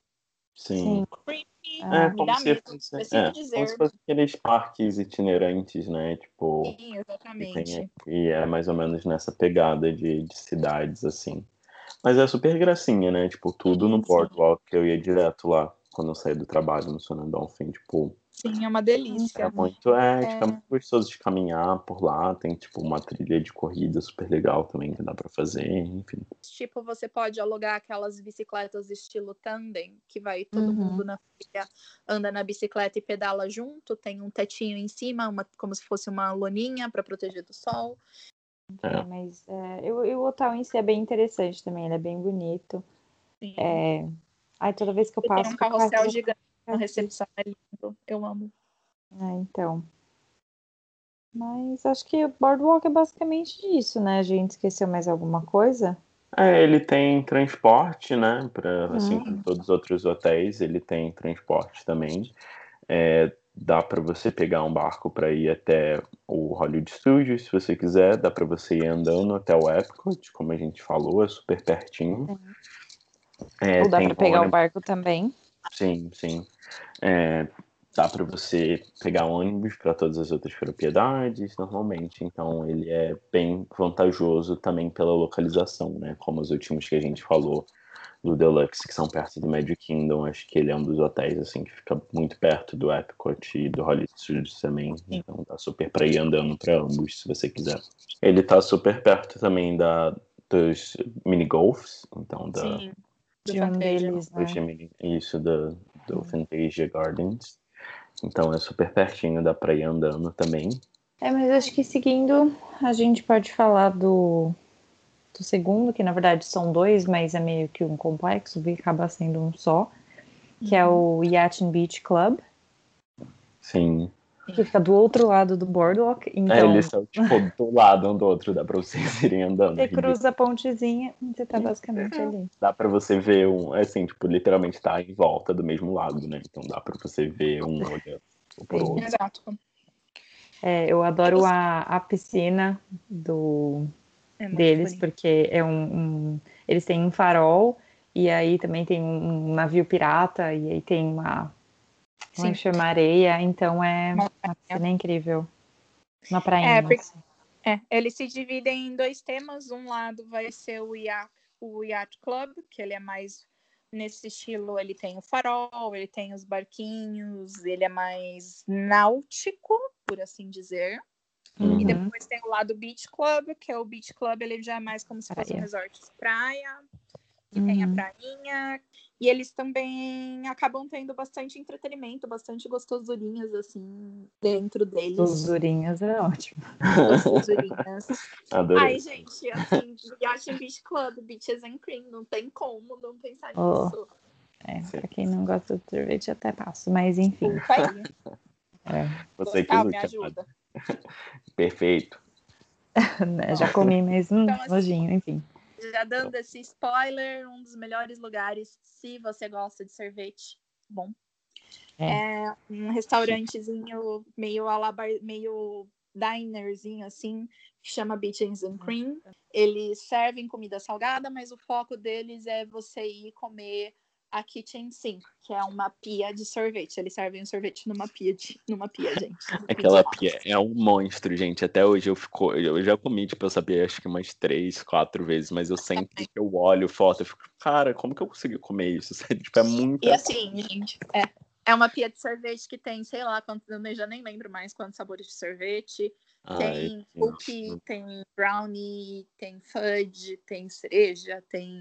Sim. 0.54 1.06
Creepy, 1.24 1.46
é, 1.82 2.10
como 2.10 2.34
se, 2.34 2.54
fosse, 2.56 3.16
é, 3.16 3.30
dizer. 3.30 3.54
como 3.54 3.68
se 3.68 3.76
fosse 3.76 3.94
aqueles 4.02 4.34
parques 4.34 4.98
itinerantes, 4.98 5.86
né? 5.86 6.16
Tipo. 6.16 6.64
Sim, 6.76 6.96
exatamente. 6.96 7.90
E 8.06 8.28
é 8.28 8.44
mais 8.44 8.66
ou 8.66 8.74
menos 8.74 9.04
nessa 9.04 9.30
pegada 9.30 9.92
de, 9.92 10.22
de 10.22 10.36
cidades, 10.36 11.04
assim. 11.04 11.46
Mas 12.02 12.18
é 12.18 12.26
super 12.26 12.58
gracinha, 12.58 13.10
né? 13.10 13.28
Tipo, 13.28 13.52
tudo 13.52 13.88
no 13.88 14.00
Boardwalk. 14.00 14.62
Eu 14.72 14.84
ia 14.84 15.00
direto 15.00 15.48
lá 15.48 15.72
quando 15.92 16.10
eu 16.10 16.14
saí 16.14 16.34
do 16.34 16.46
trabalho 16.46 16.92
no 16.92 17.30
Dolphin, 17.30 17.70
tipo, 17.70 18.16
Sim, 18.40 18.64
é 18.64 18.68
uma 18.68 18.80
delícia. 18.80 19.42
É 19.42 19.50
muito, 19.50 19.92
é, 19.94 20.22
é. 20.22 20.26
Tipo, 20.28 20.44
é 20.44 20.46
muito 20.46 20.64
gostoso 20.70 21.10
de 21.10 21.18
caminhar 21.18 21.80
por 21.80 22.00
lá. 22.00 22.32
Tem, 22.36 22.54
tipo, 22.54 22.80
uma 22.80 23.00
trilha 23.00 23.40
de 23.40 23.52
corrida 23.52 24.00
super 24.00 24.30
legal 24.30 24.64
também 24.64 24.92
que 24.92 25.02
dá 25.02 25.12
para 25.12 25.28
fazer, 25.28 25.68
enfim. 25.68 26.18
Tipo, 26.42 26.80
você 26.80 27.08
pode 27.08 27.40
alugar 27.40 27.74
aquelas 27.74 28.20
bicicletas 28.20 28.90
estilo 28.90 29.34
tandem, 29.34 30.00
que 30.06 30.20
vai 30.20 30.44
todo 30.44 30.68
uhum. 30.68 30.72
mundo 30.72 31.04
na 31.04 31.18
trilha, 31.36 31.68
anda 32.06 32.30
na 32.30 32.44
bicicleta 32.44 33.00
e 33.00 33.02
pedala 33.02 33.50
junto. 33.50 33.96
Tem 33.96 34.22
um 34.22 34.30
tetinho 34.30 34.76
em 34.76 34.86
cima, 34.86 35.28
uma, 35.28 35.44
como 35.58 35.74
se 35.74 35.84
fosse 35.84 36.08
uma 36.08 36.32
loninha 36.32 36.88
para 36.88 37.02
proteger 37.02 37.44
do 37.44 37.52
sol. 37.52 37.98
É. 38.82 39.02
Mas 39.02 39.42
é, 39.48 39.80
eu, 39.82 40.04
eu, 40.04 40.20
o 40.20 40.28
hotel 40.28 40.54
em 40.54 40.62
si 40.62 40.76
é 40.76 40.82
bem 40.82 41.00
interessante 41.00 41.64
também, 41.64 41.86
ele 41.86 41.94
é 41.94 41.98
bem 41.98 42.20
bonito. 42.20 42.84
Sim. 43.40 43.54
É... 43.58 44.08
Ai, 44.60 44.74
toda 44.74 44.92
vez 44.92 45.10
que 45.10 45.18
eu 45.18 45.22
passo. 45.22 45.42
tem 45.42 45.52
um 45.52 45.56
carrossel 45.56 46.10
gigante 46.10 46.38
na 46.68 46.76
recepção, 46.76 47.26
é 47.36 47.42
lindo. 47.46 47.96
Eu 48.06 48.24
amo. 48.24 48.50
É, 49.20 49.24
então. 49.40 49.82
Mas 51.32 51.84
acho 51.86 52.04
que 52.06 52.24
o 52.24 52.32
Boardwalk 52.38 52.86
é 52.86 52.90
basicamente 52.90 53.58
isso, 53.78 54.00
né? 54.00 54.18
A 54.18 54.22
gente 54.22 54.52
esqueceu 54.52 54.86
mais 54.86 55.08
alguma 55.08 55.42
coisa? 55.42 55.96
É, 56.36 56.62
ele 56.62 56.80
tem 56.80 57.22
transporte, 57.22 58.14
né? 58.14 58.50
Pra, 58.52 58.94
assim 58.96 59.16
Hum. 59.16 59.20
como 59.24 59.42
todos 59.42 59.62
os 59.64 59.68
outros 59.68 60.04
hotéis, 60.04 60.60
ele 60.60 60.80
tem 60.80 61.10
transporte 61.12 61.84
também. 61.84 62.32
É, 62.88 63.34
dá 63.54 63.82
para 63.82 64.00
você 64.00 64.30
pegar 64.30 64.62
um 64.62 64.72
barco 64.72 65.10
para 65.10 65.32
ir 65.32 65.50
até 65.50 66.02
o 66.26 66.54
Hollywood 66.54 66.90
Studios, 66.90 67.44
se 67.44 67.52
você 67.52 67.74
quiser. 67.76 68.16
Dá 68.16 68.30
para 68.30 68.44
você 68.44 68.76
ir 68.76 68.86
andando 68.86 69.34
até 69.34 69.54
o 69.54 69.70
Epcot, 69.70 70.30
como 70.32 70.52
a 70.52 70.56
gente 70.56 70.82
falou, 70.82 71.24
é 71.24 71.28
super 71.28 71.62
pertinho. 71.62 72.26
É, 73.62 73.82
Ou 73.82 73.88
dá 73.88 73.98
pra 74.00 74.14
pegar 74.14 74.30
o 74.38 74.40
ônibus- 74.40 74.50
barco 74.50 74.80
também? 74.80 75.32
Sim, 75.72 76.10
sim. 76.12 76.46
É, 77.00 77.46
dá 77.96 78.08
para 78.08 78.24
você 78.24 78.82
pegar 79.02 79.24
ônibus 79.24 79.76
para 79.76 79.94
todas 79.94 80.18
as 80.18 80.30
outras 80.30 80.54
propriedades, 80.54 81.56
normalmente. 81.58 82.22
Então, 82.22 82.68
ele 82.68 82.88
é 82.90 83.16
bem 83.32 83.66
vantajoso 83.76 84.56
também 84.56 84.88
pela 84.88 85.12
localização, 85.12 85.90
né? 85.98 86.16
Como 86.18 86.40
os 86.40 86.50
últimos 86.50 86.88
que 86.88 86.94
a 86.94 87.00
gente 87.00 87.22
falou 87.22 87.66
do 88.22 88.36
Deluxe, 88.36 88.86
que 88.86 88.94
são 88.94 89.08
perto 89.08 89.40
do 89.40 89.48
Magic 89.48 89.76
Kingdom. 89.76 90.26
Acho 90.26 90.46
que 90.46 90.58
ele 90.58 90.70
é 90.70 90.76
um 90.76 90.82
dos 90.82 90.98
hotéis, 90.98 91.38
assim, 91.38 91.64
que 91.64 91.72
fica 91.72 92.00
muito 92.12 92.38
perto 92.38 92.76
do 92.76 92.92
Epcot 92.92 93.58
e 93.58 93.68
do 93.68 93.82
Hollywood 93.82 94.12
Studios 94.16 94.60
também. 94.60 94.94
Então, 95.08 95.44
dá 95.48 95.56
super 95.58 95.90
para 95.90 96.06
ir 96.06 96.18
andando 96.18 96.56
para 96.56 96.80
ambos, 96.80 97.20
se 97.20 97.28
você 97.28 97.48
quiser. 97.48 97.80
Ele 98.20 98.42
tá 98.42 98.60
super 98.60 99.02
perto 99.02 99.38
também 99.38 99.76
da, 99.76 100.14
dos 100.50 100.96
mini 101.24 101.46
golfs, 101.46 102.06
então 102.16 102.50
da, 102.50 102.78
Sim. 102.78 102.92
Do 103.48 103.52
De 103.52 103.62
um 103.62 103.78
deles, 103.78 104.30
né? 104.30 104.46
Gemini- 104.46 104.90
isso 105.02 105.38
do, 105.38 105.76
do 106.06 106.22
Fantasia 106.22 106.88
Gardens. 106.92 107.58
Então 108.22 108.52
é 108.52 108.58
super 108.58 108.92
pertinho, 108.92 109.42
dá 109.42 109.54
pra 109.54 109.74
ir 109.74 109.84
andando 109.84 110.30
também. 110.32 110.68
É, 111.20 111.30
mas 111.30 111.50
acho 111.50 111.72
que 111.72 111.82
seguindo, 111.82 112.54
a 112.82 112.92
gente 112.92 113.22
pode 113.22 113.52
falar 113.52 113.90
do, 113.90 114.52
do 115.36 115.42
segundo, 115.42 115.92
que 115.92 116.02
na 116.02 116.12
verdade 116.12 116.44
são 116.44 116.72
dois, 116.72 117.06
mas 117.06 117.34
é 117.34 117.40
meio 117.40 117.68
que 117.68 117.82
um 117.82 117.96
complexo, 117.96 118.62
e 118.66 118.74
acaba 118.74 119.08
sendo 119.08 119.40
um 119.40 119.52
só, 119.52 119.90
que 120.60 120.76
é 120.76 120.86
o 120.86 121.22
Yacht 121.24 121.64
and 121.64 121.70
Beach 121.70 122.02
Club, 122.02 122.38
Sim. 123.60 124.10
Que 124.54 124.64
fica 124.64 124.80
do 124.80 124.92
outro 124.92 125.26
lado 125.26 125.56
do 125.56 125.66
boardwalk. 125.66 126.28
é, 126.28 126.32
Então, 126.34 126.70
eles 126.70 126.86
são 126.86 127.06
tipo 127.06 127.52
do 127.56 127.70
lado 127.74 128.10
um 128.10 128.16
do 128.16 128.24
outro, 128.26 128.54
dá 128.54 128.64
pra 128.64 128.76
vocês 128.76 129.22
irem 129.22 129.42
andando. 129.42 129.76
você 129.76 129.88
cruza 129.88 130.28
a 130.28 130.32
pontezinha, 130.32 131.14
você 131.20 131.46
tá 131.46 131.60
basicamente 131.60 132.20
ali. 132.20 132.48
Dá 132.60 132.72
pra 132.72 132.88
você 132.88 133.18
ver 133.18 133.46
um, 133.48 133.72
assim, 133.72 134.06
tipo, 134.06 134.26
literalmente 134.26 134.80
tá 134.80 135.00
em 135.00 135.14
volta 135.14 135.52
do 135.54 135.62
mesmo 135.62 135.92
lado, 135.92 136.26
né? 136.26 136.40
Então 136.48 136.62
dá 136.66 136.80
pra 136.80 136.96
você 137.00 137.28
ver 137.28 137.62
um 137.62 137.78
olhando 137.84 138.20
pro 138.66 138.78
outro. 138.78 139.04
Exato. 139.04 139.42
É, 140.60 140.90
eu 140.90 141.02
adoro 141.02 141.44
a, 141.44 141.80
a 141.82 142.00
piscina 142.00 142.80
do, 143.08 143.86
É 144.38 144.48
deles, 144.48 144.90
bonito. 144.94 145.00
porque 145.00 145.48
é 145.52 145.62
um, 145.62 145.70
um- 146.34 146.40
Eles 146.66 146.84
têm 146.84 147.04
um 147.04 147.10
farol, 147.12 147.78
e 148.14 148.28
aí 148.28 148.58
também 148.58 148.84
tem 148.84 149.00
um, 149.00 149.50
um 149.50 149.54
navio 149.54 149.84
pirata, 149.84 150.52
e 150.52 150.72
aí 150.72 150.80
tem 150.82 151.06
uma. 151.06 151.52
Como 152.34 152.48
é 152.48 152.50
que 152.52 152.56
Sim. 152.58 152.62
chama? 152.72 152.84
Areia, 152.84 153.40
então 153.40 153.82
é 153.82 154.14
Uma 154.14 154.27
uma 154.44 154.54
piscina 154.54 154.88
incrível. 154.88 155.46
Uma 156.30 156.40
prainha. 156.40 156.68
É, 156.68 156.82
porque- 156.82 156.94
assim. 156.96 157.22
É, 157.66 157.80
eles 157.90 158.14
se 158.14 158.26
dividem 158.26 158.86
em 158.86 158.96
dois 158.96 159.20
temas. 159.20 159.70
Um 159.70 159.88
lado 159.88 160.24
vai 160.26 160.50
ser 160.50 160.80
o 160.80 160.94
Yacht, 160.94 161.30
o 161.60 161.82
Yacht 161.84 162.18
Club, 162.20 162.52
que 162.70 162.80
ele 162.80 162.94
é 162.94 163.00
mais 163.00 163.46
nesse 163.92 164.28
estilo. 164.28 164.78
Ele 164.78 164.94
tem 164.94 165.18
o 165.18 165.22
farol, 165.22 165.94
ele 165.94 166.06
tem 166.06 166.32
os 166.32 166.44
barquinhos, 166.44 167.64
ele 167.64 167.84
é 167.84 167.88
mais 167.88 168.64
náutico, 168.66 169.78
por 170.06 170.20
assim 170.20 170.48
dizer. 170.48 170.98
Uhum. 171.58 171.80
E 171.80 171.84
depois 171.84 172.26
tem 172.26 172.40
o 172.44 172.48
lado 172.48 172.74
Beach 172.74 173.08
Club, 173.10 173.54
que 173.58 173.72
é 173.72 173.76
o 173.76 173.84
Beach 173.84 174.14
Club, 174.14 174.42
ele 174.42 174.62
já 174.62 174.76
é 174.76 174.80
mais 174.80 175.02
como 175.02 175.20
se 175.20 175.28
fosse 175.34 175.52
um 175.52 175.56
Praia. 175.56 175.60
resort 175.60 176.00
de 176.00 176.12
praia, 176.16 176.80
que 177.50 177.60
tem 177.60 177.82
a 177.82 177.86
Uhum. 177.86 177.94
prainha. 177.94 178.80
E 179.20 179.28
eles 179.28 179.50
também 179.50 180.46
acabam 180.46 180.88
tendo 180.88 181.12
bastante 181.12 181.58
entretenimento, 181.58 182.28
bastante 182.28 182.68
gostosurinhas, 182.68 183.52
assim, 183.52 184.28
dentro 184.40 184.86
deles. 184.86 185.16
Dozurinhas 185.16 186.00
é 186.02 186.20
ótimo. 186.20 186.62
Gostosurinhas. 187.08 188.06
Adorei. 188.52 188.84
Ai, 188.84 189.00
gente, 189.00 189.50
assim, 189.50 189.96
Yacht 190.22 190.50
and 190.52 190.58
Beach 190.58 190.82
Club, 190.84 191.18
Beaches 191.22 191.64
and 191.64 191.78
Cream, 191.78 192.04
não 192.10 192.24
tem 192.24 192.48
como 192.48 192.96
não 193.02 193.18
pensar 193.18 193.52
Oh. 193.56 193.84
nisso. 193.86 194.08
É, 194.64 194.80
Sim. 194.82 195.00
pra 195.00 195.08
quem 195.08 195.26
não 195.26 195.44
gosta 195.44 195.76
de 195.78 195.82
sorvete, 195.90 196.30
até 196.30 196.52
passo, 196.52 196.90
mas 196.90 197.18
enfim. 197.18 197.52
É, 198.90 199.04
Você 199.36 199.64
que 199.64 199.70
Gustavo, 199.76 199.90
me 199.90 199.96
ajuda. 199.98 200.46
Perfeito. 201.56 202.18
né, 203.26 203.54
já 203.54 203.70
comi, 203.70 204.00
mas 204.00 204.32
hum, 204.32 204.44
Então, 204.44 204.54
assim, 204.62 204.68
nojinho, 204.70 205.12
enfim. 205.12 205.42
Já 205.92 206.04
dando 206.04 206.34
esse 206.34 206.60
spoiler, 206.60 207.48
um 207.48 207.62
dos 207.62 207.76
melhores 207.76 208.18
lugares, 208.18 208.78
se 208.82 209.18
você 209.18 209.48
gosta 209.48 209.84
de 209.84 209.92
sorvete, 209.92 210.58
bom. 210.88 211.12
É. 211.98 212.44
É, 212.46 212.56
um 212.70 212.90
restaurantezinho 212.90 214.24
meio, 214.36 214.68
a 214.68 214.78
la 214.78 214.92
bar- 214.92 215.20
meio 215.22 215.88
dinerzinho, 216.14 217.06
assim, 217.06 217.48
que 217.82 217.90
chama 217.90 218.16
Beaches 218.16 218.62
and 218.62 218.78
Cream. 218.78 219.20
Eles 219.52 220.00
servem 220.02 220.46
comida 220.46 220.78
salgada, 220.78 221.30
mas 221.30 221.52
o 221.52 221.56
foco 221.56 221.96
deles 221.96 222.46
é 222.46 222.64
você 222.66 223.06
ir 223.06 223.32
comer 223.32 223.94
a 224.30 224.42
kitchen 224.42 224.90
sink, 224.90 225.22
que 225.42 225.52
é 225.52 225.62
uma 225.64 225.90
pia 226.02 226.32
de 226.32 226.44
sorvete. 226.44 226.98
Eles 226.98 227.14
servem 227.14 227.42
o 227.42 227.46
sorvete 227.46 227.88
numa 227.88 228.06
pia, 228.06 228.34
de, 228.34 228.60
numa 228.68 228.88
pia, 228.88 229.14
gente. 229.18 229.38
Aquela 229.68 230.04
pia 230.04 230.38
é 230.44 230.58
um 230.58 230.74
monstro, 230.74 231.36
gente. 231.36 231.64
Até 231.64 231.84
hoje 231.84 232.10
eu 232.10 232.14
fico. 232.14 232.52
Eu 232.52 232.82
já 232.82 232.96
comi, 232.96 233.26
tipo, 233.26 233.44
eu 233.44 233.50
sabia 233.50 233.84
acho 233.84 234.00
que 234.00 234.08
umas 234.08 234.34
três, 234.34 234.82
quatro 234.82 235.24
vezes, 235.24 235.50
mas 235.50 235.70
eu 235.70 235.76
sempre 235.76 236.26
que 236.26 236.38
eu 236.38 236.54
olho 236.54 236.88
foto, 236.88 237.20
eu 237.22 237.26
fico, 237.26 237.42
cara, 237.58 237.94
como 237.94 238.14
que 238.14 238.22
eu 238.22 238.26
consegui 238.26 238.58
comer 238.58 238.96
isso? 238.96 239.14
Tipo, 239.48 239.60
é 239.60 239.62
muito. 239.62 240.06
E 240.06 240.10
assim, 240.12 240.52
gente, 240.56 240.98
é, 241.14 241.22
é 241.68 241.74
uma 241.74 241.88
pia 241.88 242.08
de 242.08 242.18
sorvete 242.18 242.66
que 242.66 242.78
tem, 242.78 243.04
sei 243.04 243.22
lá, 243.22 243.42
quantos, 243.42 243.68
eu 243.68 243.94
já 243.94 244.06
nem 244.06 244.22
lembro 244.22 244.50
mais 244.50 244.72
quantos 244.72 244.96
sabores 244.96 245.26
de 245.26 245.34
sorvete. 245.34 246.10
Tem 246.56 247.06
cookie, 247.18 247.78
tem 247.84 248.22
brownie, 248.34 249.26
tem 249.36 249.60
fudge, 249.60 250.38
tem 250.46 250.66
cereja, 250.70 251.44
tem. 251.50 251.78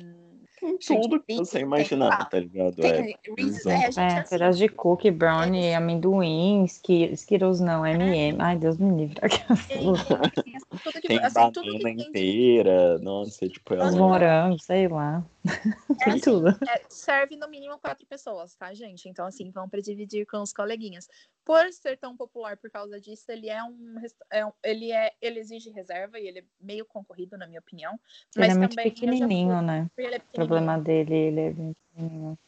tudo 0.85 1.21
que 1.23 1.35
você 1.37 1.51
tem- 1.53 1.61
imaginar, 1.61 2.21
ah, 2.21 2.25
tá 2.25 2.37
ligado? 2.39 2.83
É. 2.85 3.01
Tem 3.03 3.17
Reese's, 3.37 3.63
bizarro. 3.63 3.77
é, 3.77 3.85
gente, 3.91 3.99
É, 3.99 4.19
assim, 4.19 4.29
pedaço 4.29 4.57
de 4.59 4.67
cookie, 4.67 5.09
brownie, 5.11 5.63
eles- 5.67 5.77
amendoim, 5.77 6.65
Ski- 6.65 7.13
Skittles 7.13 7.61
não, 7.61 7.85
M&M. 7.85 8.37
Ai, 8.41 8.57
Deus 8.57 8.77
me 8.77 9.05
livre. 9.05 9.21
tem, 9.69 10.46
tem 10.65 10.79
tudo 10.79 11.01
que, 11.01 11.07
Tem 11.07 11.19
assim, 11.23 11.51
tudo 11.51 11.71
que 11.71 11.77
banana 11.77 11.83
tem 11.83 11.95
de- 11.97 12.03
inteira, 12.09 12.99
nossa, 12.99 13.47
tipo, 13.47 13.73
é 13.73 13.83
Os 13.83 13.93
Uhum. 13.93 14.01
uma... 14.01 14.07
morangos, 14.09 14.63
sei 14.65 14.87
lá. 14.87 15.25
É 15.99 16.05
Tem 16.05 16.13
assim, 16.13 16.21
tudo. 16.21 16.47
é, 16.67 16.83
serve 16.89 17.35
no 17.35 17.49
mínimo 17.49 17.79
quatro 17.79 18.05
pessoas, 18.05 18.53
tá, 18.55 18.71
gente? 18.73 19.09
Então, 19.09 19.25
assim, 19.25 19.49
vão 19.49 19.67
para 19.67 19.81
dividir 19.81 20.27
com 20.27 20.41
os 20.41 20.53
coleguinhas. 20.53 21.07
Por 21.43 21.71
ser 21.73 21.97
tão 21.97 22.15
popular 22.15 22.55
por 22.57 22.69
causa 22.69 22.99
disso, 23.01 23.31
ele 23.31 23.49
é 23.49 23.63
um, 23.63 23.95
é 24.29 24.45
um- 24.45 24.51
ele 24.63 24.91
é, 24.91 25.13
ele 25.19 25.39
exige 25.39 25.71
reserva 25.71 26.19
e 26.19 26.27
ele 26.27 26.39
é 26.39 26.43
meio 26.61 26.85
concorrido, 26.85 27.35
na 27.37 27.47
minha 27.47 27.59
opinião. 27.59 27.99
Ele 28.35 28.45
é 28.45 28.47
Mas 28.49 28.57
muito 28.57 28.75
já 28.75 28.81
fui- 28.83 28.91
pequenininho, 28.91 29.61
né? 29.61 29.89
ele 29.97 30.15
é 30.15 30.17
O 30.19 30.21
problema 30.33 30.77
pequenininho. 30.77 30.83
dele, 30.83 31.15
ele 31.15 31.39
é 31.41 31.53
bem 31.53 31.73
pequenininho. 31.73 32.39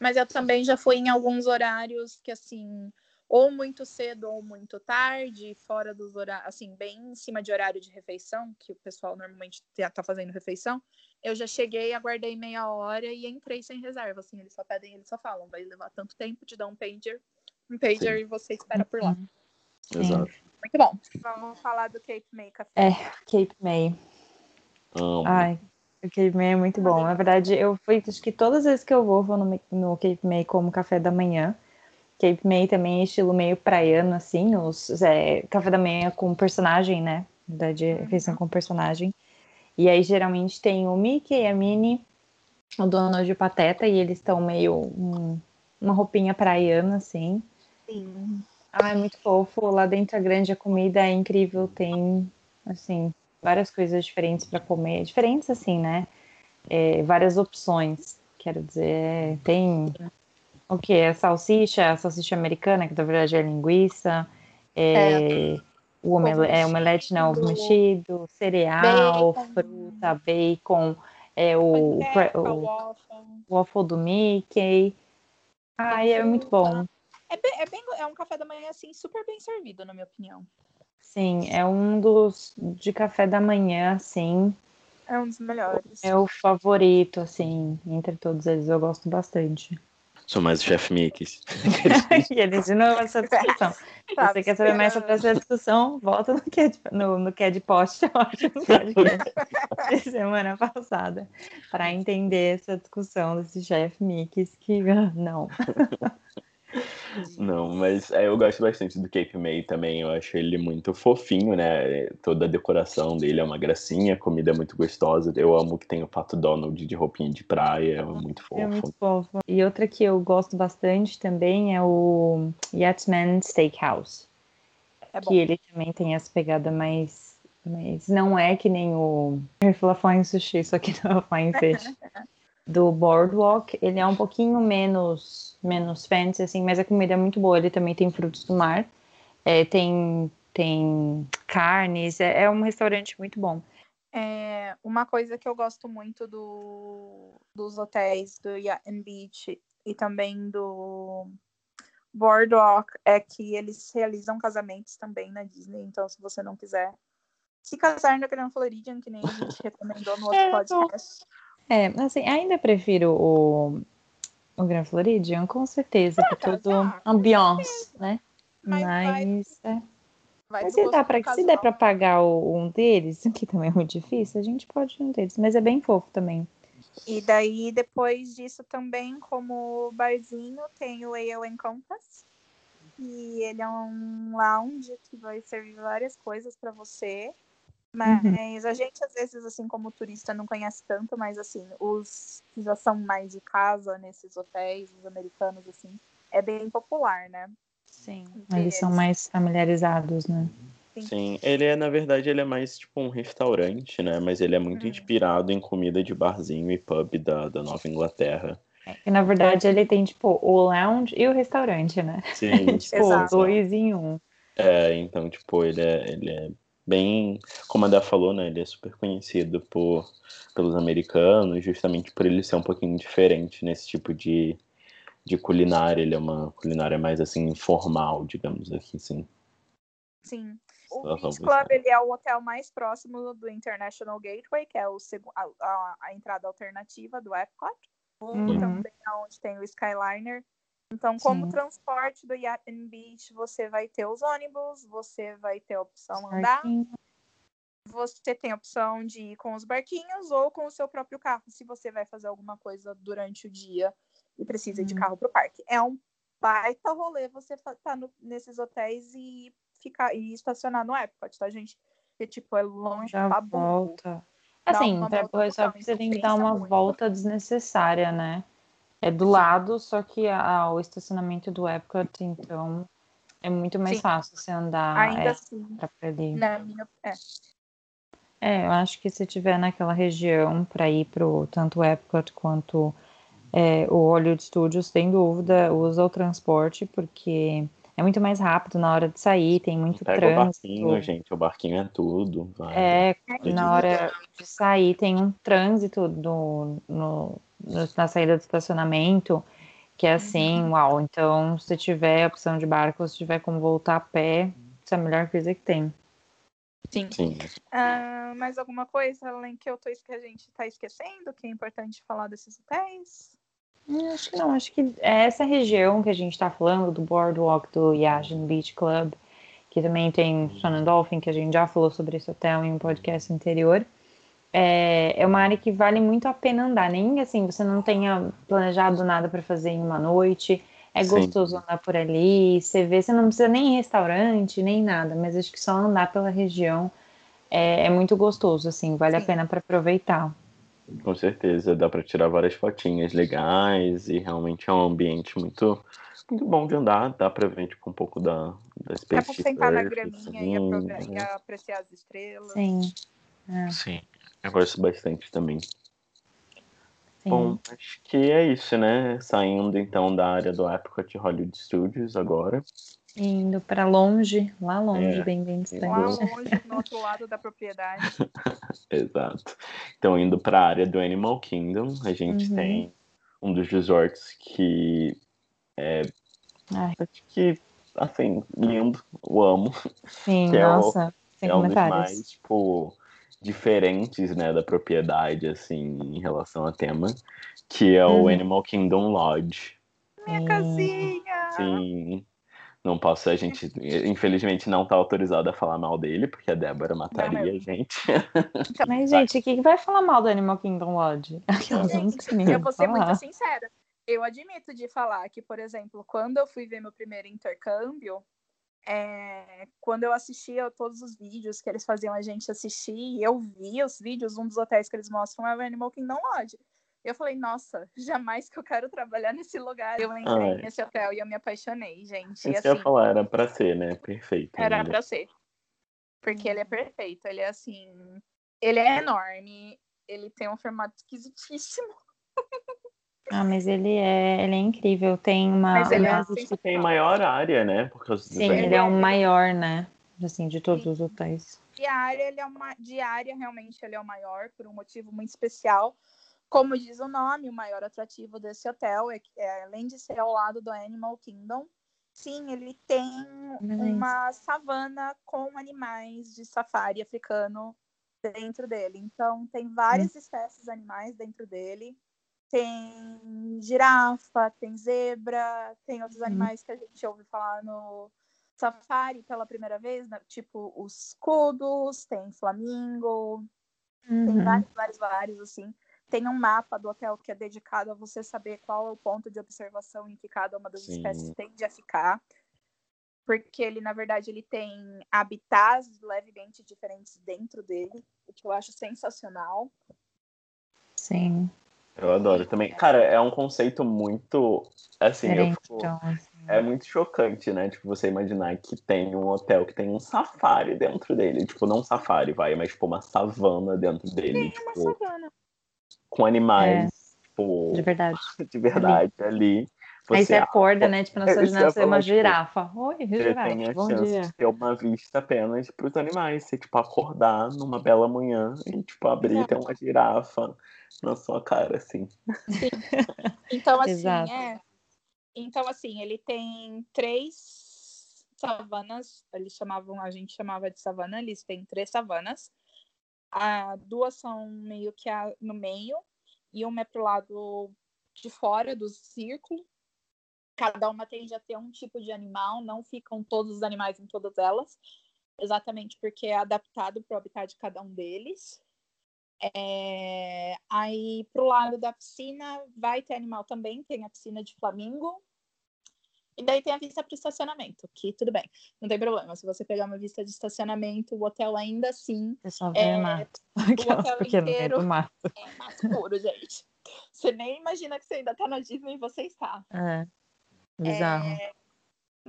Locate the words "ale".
181.14-181.56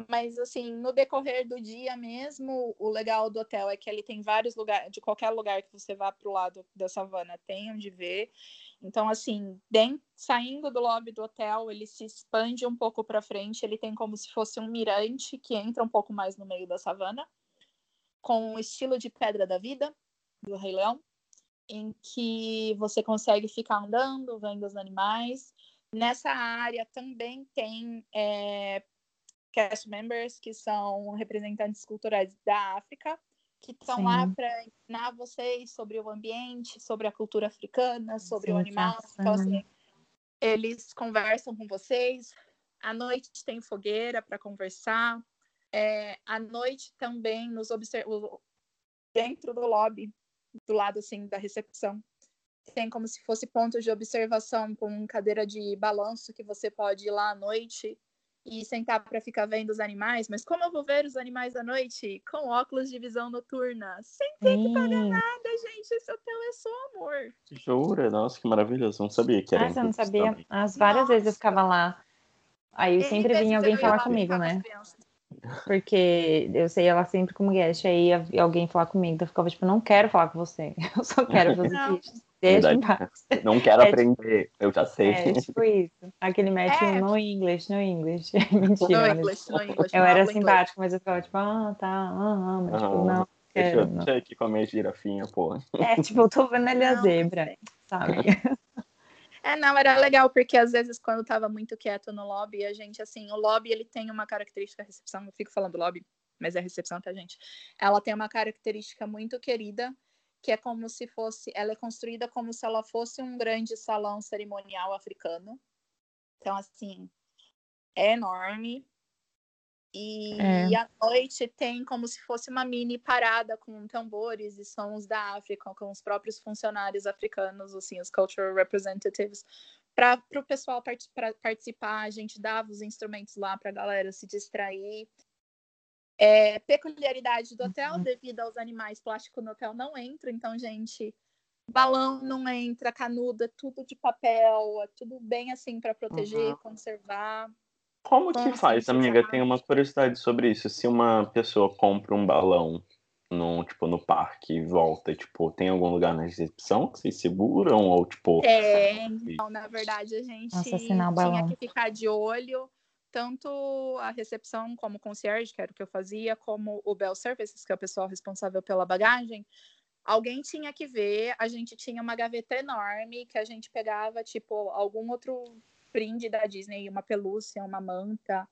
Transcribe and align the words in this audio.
Mas 0.09 0.39
assim, 0.39 0.73
no 0.75 0.91
decorrer 0.91 1.47
do 1.47 1.61
dia 1.61 1.95
mesmo, 1.97 2.75
o 2.79 2.89
legal 2.89 3.29
do 3.29 3.39
hotel 3.39 3.69
é 3.69 3.77
que 3.77 3.89
ele 3.89 4.03
tem 4.03 4.21
vários 4.21 4.55
lugares, 4.55 4.91
de 4.91 4.99
qualquer 5.01 5.29
lugar 5.29 5.61
que 5.61 5.71
você 5.71 5.95
vá 5.95 6.11
pro 6.11 6.31
lado 6.31 6.65
da 6.75 6.89
savana, 6.89 7.39
tem 7.45 7.71
onde 7.71 7.89
ver. 7.91 8.31
Então, 8.81 9.07
assim, 9.09 9.61
den- 9.69 10.01
saindo 10.15 10.71
do 10.71 10.79
lobby 10.79 11.11
do 11.11 11.23
hotel, 11.23 11.69
ele 11.71 11.85
se 11.87 12.05
expande 12.05 12.65
um 12.65 12.75
pouco 12.75 13.03
para 13.03 13.21
frente, 13.21 13.63
ele 13.63 13.77
tem 13.77 13.93
como 13.95 14.17
se 14.17 14.29
fosse 14.31 14.59
um 14.59 14.67
mirante 14.67 15.37
que 15.37 15.55
entra 15.55 15.83
um 15.83 15.89
pouco 15.89 16.11
mais 16.13 16.37
no 16.37 16.45
meio 16.45 16.67
da 16.67 16.77
savana, 16.77 17.27
com 18.21 18.55
o 18.55 18.59
estilo 18.59 18.97
de 18.97 19.09
Pedra 19.09 19.45
da 19.45 19.57
Vida, 19.57 19.95
do 20.41 20.55
Rei 20.55 20.73
Leão, 20.73 20.99
em 21.69 21.93
que 22.01 22.75
você 22.75 23.03
consegue 23.03 23.47
ficar 23.47 23.77
andando, 23.83 24.39
vendo 24.39 24.65
os 24.65 24.75
animais. 24.75 25.53
Nessa 25.93 26.31
área 26.31 26.85
também 26.91 27.45
tem 27.53 28.05
é, 28.13 28.83
cast 29.51 29.87
members, 29.87 30.39
que 30.39 30.53
são 30.53 31.11
representantes 31.11 31.85
culturais 31.85 32.35
da 32.43 32.75
África, 32.77 33.19
que 33.61 33.71
estão 33.71 34.03
lá 34.03 34.27
Sim. 34.27 34.33
para 34.33 34.65
ensinar 34.65 35.11
vocês 35.11 35.71
sobre 35.71 35.99
o 35.99 36.09
ambiente, 36.09 36.79
sobre 36.79 37.07
a 37.07 37.11
cultura 37.11 37.47
africana, 37.47 38.17
sobre 38.19 38.51
o 38.51 38.57
animal. 38.57 38.97
Então, 39.19 39.33
assim, 39.33 39.63
eles 40.41 40.91
conversam 40.93 41.55
com 41.55 41.67
vocês. 41.67 42.33
À 42.81 42.93
noite 42.93 43.29
tem 43.45 43.61
fogueira 43.61 44.21
para 44.21 44.39
conversar. 44.39 45.23
É, 45.71 46.19
à 46.25 46.39
noite 46.39 46.93
também 46.97 47.49
nos 47.49 47.71
obser- 47.71 48.07
o- 48.07 48.41
dentro 49.13 49.53
do 49.53 49.61
lobby, 49.61 50.11
do 50.67 50.73
lado 50.73 50.99
assim 50.99 51.27
da 51.27 51.37
recepção, 51.37 52.03
tem 52.71 52.89
como 52.89 53.07
se 53.07 53.21
fosse 53.23 53.45
pontos 53.47 53.83
de 53.83 53.91
observação 53.91 54.75
com 54.75 55.05
cadeira 55.07 55.45
de 55.45 55.75
balanço 55.75 56.33
que 56.33 56.43
você 56.43 56.69
pode 56.69 57.07
ir 57.07 57.11
lá 57.11 57.31
à 57.31 57.35
noite 57.35 57.97
e 58.45 58.63
sentar 58.65 59.03
para 59.03 59.21
ficar 59.21 59.45
vendo 59.45 59.69
os 59.69 59.79
animais. 59.79 60.27
Mas 60.27 60.43
como 60.43 60.63
eu 60.63 60.71
vou 60.71 60.83
ver 60.83 61.05
os 61.05 61.15
animais 61.15 61.55
à 61.55 61.63
noite? 61.63 62.21
Com 62.29 62.49
óculos 62.49 62.89
de 62.89 62.99
visão 62.99 63.29
noturna. 63.29 63.97
Sem 64.01 64.27
Sim. 64.41 64.73
nada, 64.73 65.49
gente. 65.61 65.91
Esse 65.91 66.11
hotel 66.11 66.37
é 66.49 66.51
só 66.51 66.69
amor. 66.93 67.33
Jura? 67.51 68.09
Nossa, 68.09 68.39
que 68.39 68.47
maravilhoso. 68.47 69.01
Não 69.01 69.09
sabia 69.09 69.43
que 69.43 69.55
era 69.55 69.65
Ah, 69.65 69.69
você 69.69 69.83
não 69.83 69.93
sabia? 69.93 70.31
também. 70.31 70.45
As 70.49 70.77
várias 70.77 71.07
vezes 71.07 71.25
eu 71.25 71.29
Nossa. 71.31 71.37
ficava 71.37 71.63
lá. 71.63 72.03
Aí 72.73 73.01
sempre 73.03 73.33
vinha 73.35 73.55
eu 73.55 73.59
alguém 73.59 73.77
falar 73.77 74.03
comigo, 74.03 74.35
né? 74.37 74.61
Porque 75.65 76.49
eu 76.53 76.67
sei 76.69 76.87
ela 76.87 77.05
sempre 77.05 77.33
como 77.33 77.51
guest, 77.51 77.85
aí 77.85 78.11
alguém 78.39 78.67
falar 78.67 78.87
comigo, 78.87 79.15
então 79.15 79.25
eu 79.25 79.29
ficava 79.29 79.49
tipo, 79.49 79.65
não 79.65 79.79
quero 79.79 80.09
falar 80.09 80.29
com 80.29 80.39
você, 80.39 80.75
eu 80.97 81.03
só 81.03 81.25
quero 81.25 81.55
fazer 81.55 81.69
vídeos. 81.69 82.21
Deixa 82.43 82.73
em 82.73 82.79
paz. 82.81 83.09
Não 83.43 83.57
quero 83.59 83.81
é, 83.81 83.85
tipo 83.85 83.95
aprender, 83.95 84.43
tipo, 84.43 84.55
eu 84.59 84.73
já 84.73 84.85
sei. 84.85 85.11
É 85.11 85.31
tipo 85.31 85.63
isso. 85.63 86.13
Aquele 86.19 86.51
match 86.51 86.81
é. 86.81 86.99
no 86.99 87.17
English, 87.17 87.71
no 87.71 87.79
English. 87.79 88.33
Mentira. 88.51 89.13
No 89.13 89.19
English, 89.21 89.49
no 89.49 89.63
English. 89.63 89.95
Eu 89.95 90.03
era 90.03 90.25
simpático, 90.25 90.79
mas 90.79 90.91
eu 90.91 90.99
ficava 90.99 91.21
tipo, 91.21 91.37
ah, 91.37 91.73
tá, 91.79 91.87
ah, 91.87 92.57
ah, 92.57 92.61
mas 92.69 92.81
tipo, 92.81 93.05
não. 93.05 93.27
Deixa 93.55 93.75
eu, 93.77 93.85
deixa 93.85 94.11
eu 94.11 94.17
aqui 94.17 94.35
com 94.35 94.43
a 94.45 94.49
minha 94.49 94.65
girafinha, 94.65 95.23
pô. 95.31 95.55
É, 95.77 96.01
tipo, 96.01 96.19
eu 96.21 96.29
tô 96.29 96.47
vendo 96.47 96.67
ali 96.67 96.83
a 96.83 96.95
zebra, 96.95 97.55
sabe? 97.87 98.15
É, 99.43 99.55
não, 99.55 99.77
era 99.77 99.97
legal, 99.97 100.29
porque 100.29 100.57
às 100.57 100.71
vezes 100.71 100.97
quando 100.97 101.23
tava 101.23 101.47
muito 101.47 101.77
quieto 101.77 102.11
no 102.11 102.25
lobby, 102.25 102.65
a 102.65 102.73
gente, 102.73 103.01
assim, 103.01 103.31
o 103.31 103.35
lobby, 103.35 103.71
ele 103.71 103.85
tem 103.85 104.09
uma 104.09 104.25
característica, 104.25 104.81
a 104.81 104.85
recepção, 104.85 105.25
eu 105.25 105.33
fico 105.33 105.51
falando 105.51 105.77
lobby, 105.77 106.03
mas 106.39 106.55
é 106.55 106.59
recepção, 106.61 106.99
tá, 106.99 107.13
gente? 107.13 107.37
Ela 107.79 108.01
tem 108.01 108.13
uma 108.13 108.27
característica 108.27 109.05
muito 109.05 109.39
querida, 109.39 109.93
que 110.43 110.51
é 110.51 110.57
como 110.57 110.89
se 110.89 111.07
fosse, 111.07 111.53
ela 111.55 111.71
é 111.71 111.75
construída 111.75 112.27
como 112.27 112.51
se 112.51 112.65
ela 112.65 112.83
fosse 112.83 113.21
um 113.21 113.37
grande 113.37 113.77
salão 113.77 114.21
cerimonial 114.21 114.93
africano. 114.93 115.57
Então, 116.39 116.57
assim, 116.57 117.09
é 117.95 118.11
enorme. 118.11 118.85
E, 119.95 120.41
é. 120.41 120.67
e 120.67 120.75
à 120.75 120.89
noite 121.01 121.47
tem 121.47 121.85
como 121.85 122.07
se 122.07 122.19
fosse 122.23 122.49
uma 122.49 122.65
mini 122.65 122.97
parada 122.97 123.55
com 123.55 123.87
tambores 123.87 124.57
e 124.57 124.65
sons 124.65 125.07
da 125.07 125.35
África, 125.35 125.73
com 125.75 125.89
os 125.89 126.01
próprios 126.01 126.39
funcionários 126.39 127.05
africanos, 127.05 127.73
assim, 127.73 128.01
os 128.01 128.09
cultural 128.09 128.53
representatives, 128.53 129.45
para 129.95 130.21
o 130.35 130.43
pessoal 130.43 130.81
part 130.81 131.09
participar. 131.41 132.01
A 132.01 132.09
gente 132.09 132.41
dava 132.41 132.69
os 132.69 132.81
instrumentos 132.81 133.37
lá 133.37 133.57
para 133.57 133.69
a 133.69 133.73
galera 133.73 134.11
se 134.11 134.27
distrair. 134.27 135.07
É, 136.19 136.59
peculiaridade 136.59 137.55
do 137.55 137.63
hotel, 137.63 137.93
uhum. 137.93 138.03
devido 138.03 138.39
aos 138.39 138.55
animais, 138.57 138.99
plástico 138.99 139.41
no 139.41 139.51
hotel 139.51 139.73
não 139.73 139.97
entra, 139.97 140.29
então, 140.31 140.57
gente, 140.57 141.13
balão 141.69 142.21
não 142.21 142.47
entra, 142.47 142.91
canudo, 142.91 143.43
é 143.43 143.49
tudo 143.57 143.85
de 143.85 143.95
papel, 143.95 144.81
é 144.83 144.87
tudo 144.95 145.19
bem 145.19 145.51
assim 145.51 145.79
para 145.79 145.95
proteger, 145.95 146.51
uhum. 146.51 146.57
conservar. 146.57 147.49
Como 148.03 148.33
que 148.33 148.57
faz, 148.57 148.89
amiga? 148.89 149.25
Tem 149.29 149.41
uma 149.41 149.57
curiosidade 149.57 150.19
sobre 150.19 150.51
isso. 150.51 150.69
Se 150.69 150.85
uma 150.87 151.25
pessoa 151.27 151.73
compra 151.73 152.13
um 152.13 152.25
balão 152.25 152.83
no, 153.31 153.63
tipo, 153.63 153.87
no 153.87 153.97
parque 153.97 154.55
e 154.55 154.65
volta, 154.65 155.15
tipo, 155.15 155.49
tem 155.51 155.69
algum 155.69 155.87
lugar 155.89 156.13
na 156.13 156.23
recepção 156.23 156.87
que 156.87 156.99
vocês 156.99 157.21
seguram? 157.21 157.87
Ou, 157.87 158.05
tipo. 158.05 158.41
Tem. 158.41 159.17
Então, 159.25 159.49
na 159.49 159.67
verdade, 159.67 160.15
a 160.15 160.21
gente 160.21 160.51
tinha 160.63 161.47
que 161.47 161.55
ficar 161.55 161.89
de 161.89 162.09
olho 162.09 162.69
tanto 163.13 163.47
a 164.01 164.09
recepção 164.09 164.75
como 164.75 164.97
o 164.97 164.99
concierge, 164.99 165.53
que 165.53 165.61
era 165.61 165.71
o 165.71 165.75
que 165.75 165.83
eu 165.83 165.87
fazia, 165.87 166.35
como 166.35 166.81
o 166.83 166.95
Bell 166.95 167.13
Services, 167.13 167.63
que 167.63 167.71
é 167.71 167.75
o 167.75 167.77
pessoal 167.77 168.07
responsável 168.07 168.61
pela 168.61 168.87
bagagem, 168.87 169.45
alguém 170.03 170.41
tinha 170.41 170.73
que 170.73 170.87
ver, 170.87 171.35
a 171.37 171.47
gente 171.47 171.75
tinha 171.75 172.01
uma 172.01 172.15
gaveta 172.15 172.55
enorme 172.55 173.27
que 173.27 173.37
a 173.37 173.45
gente 173.45 173.69
pegava, 173.69 174.23
tipo, 174.23 174.69
algum 174.71 175.11
outro 175.11 175.61
brinde 175.93 176.27
da 176.27 176.45
Disney, 176.47 176.89
uma 176.89 177.03
pelúcia, 177.03 177.63
uma 177.63 177.79
manta, 177.79 178.49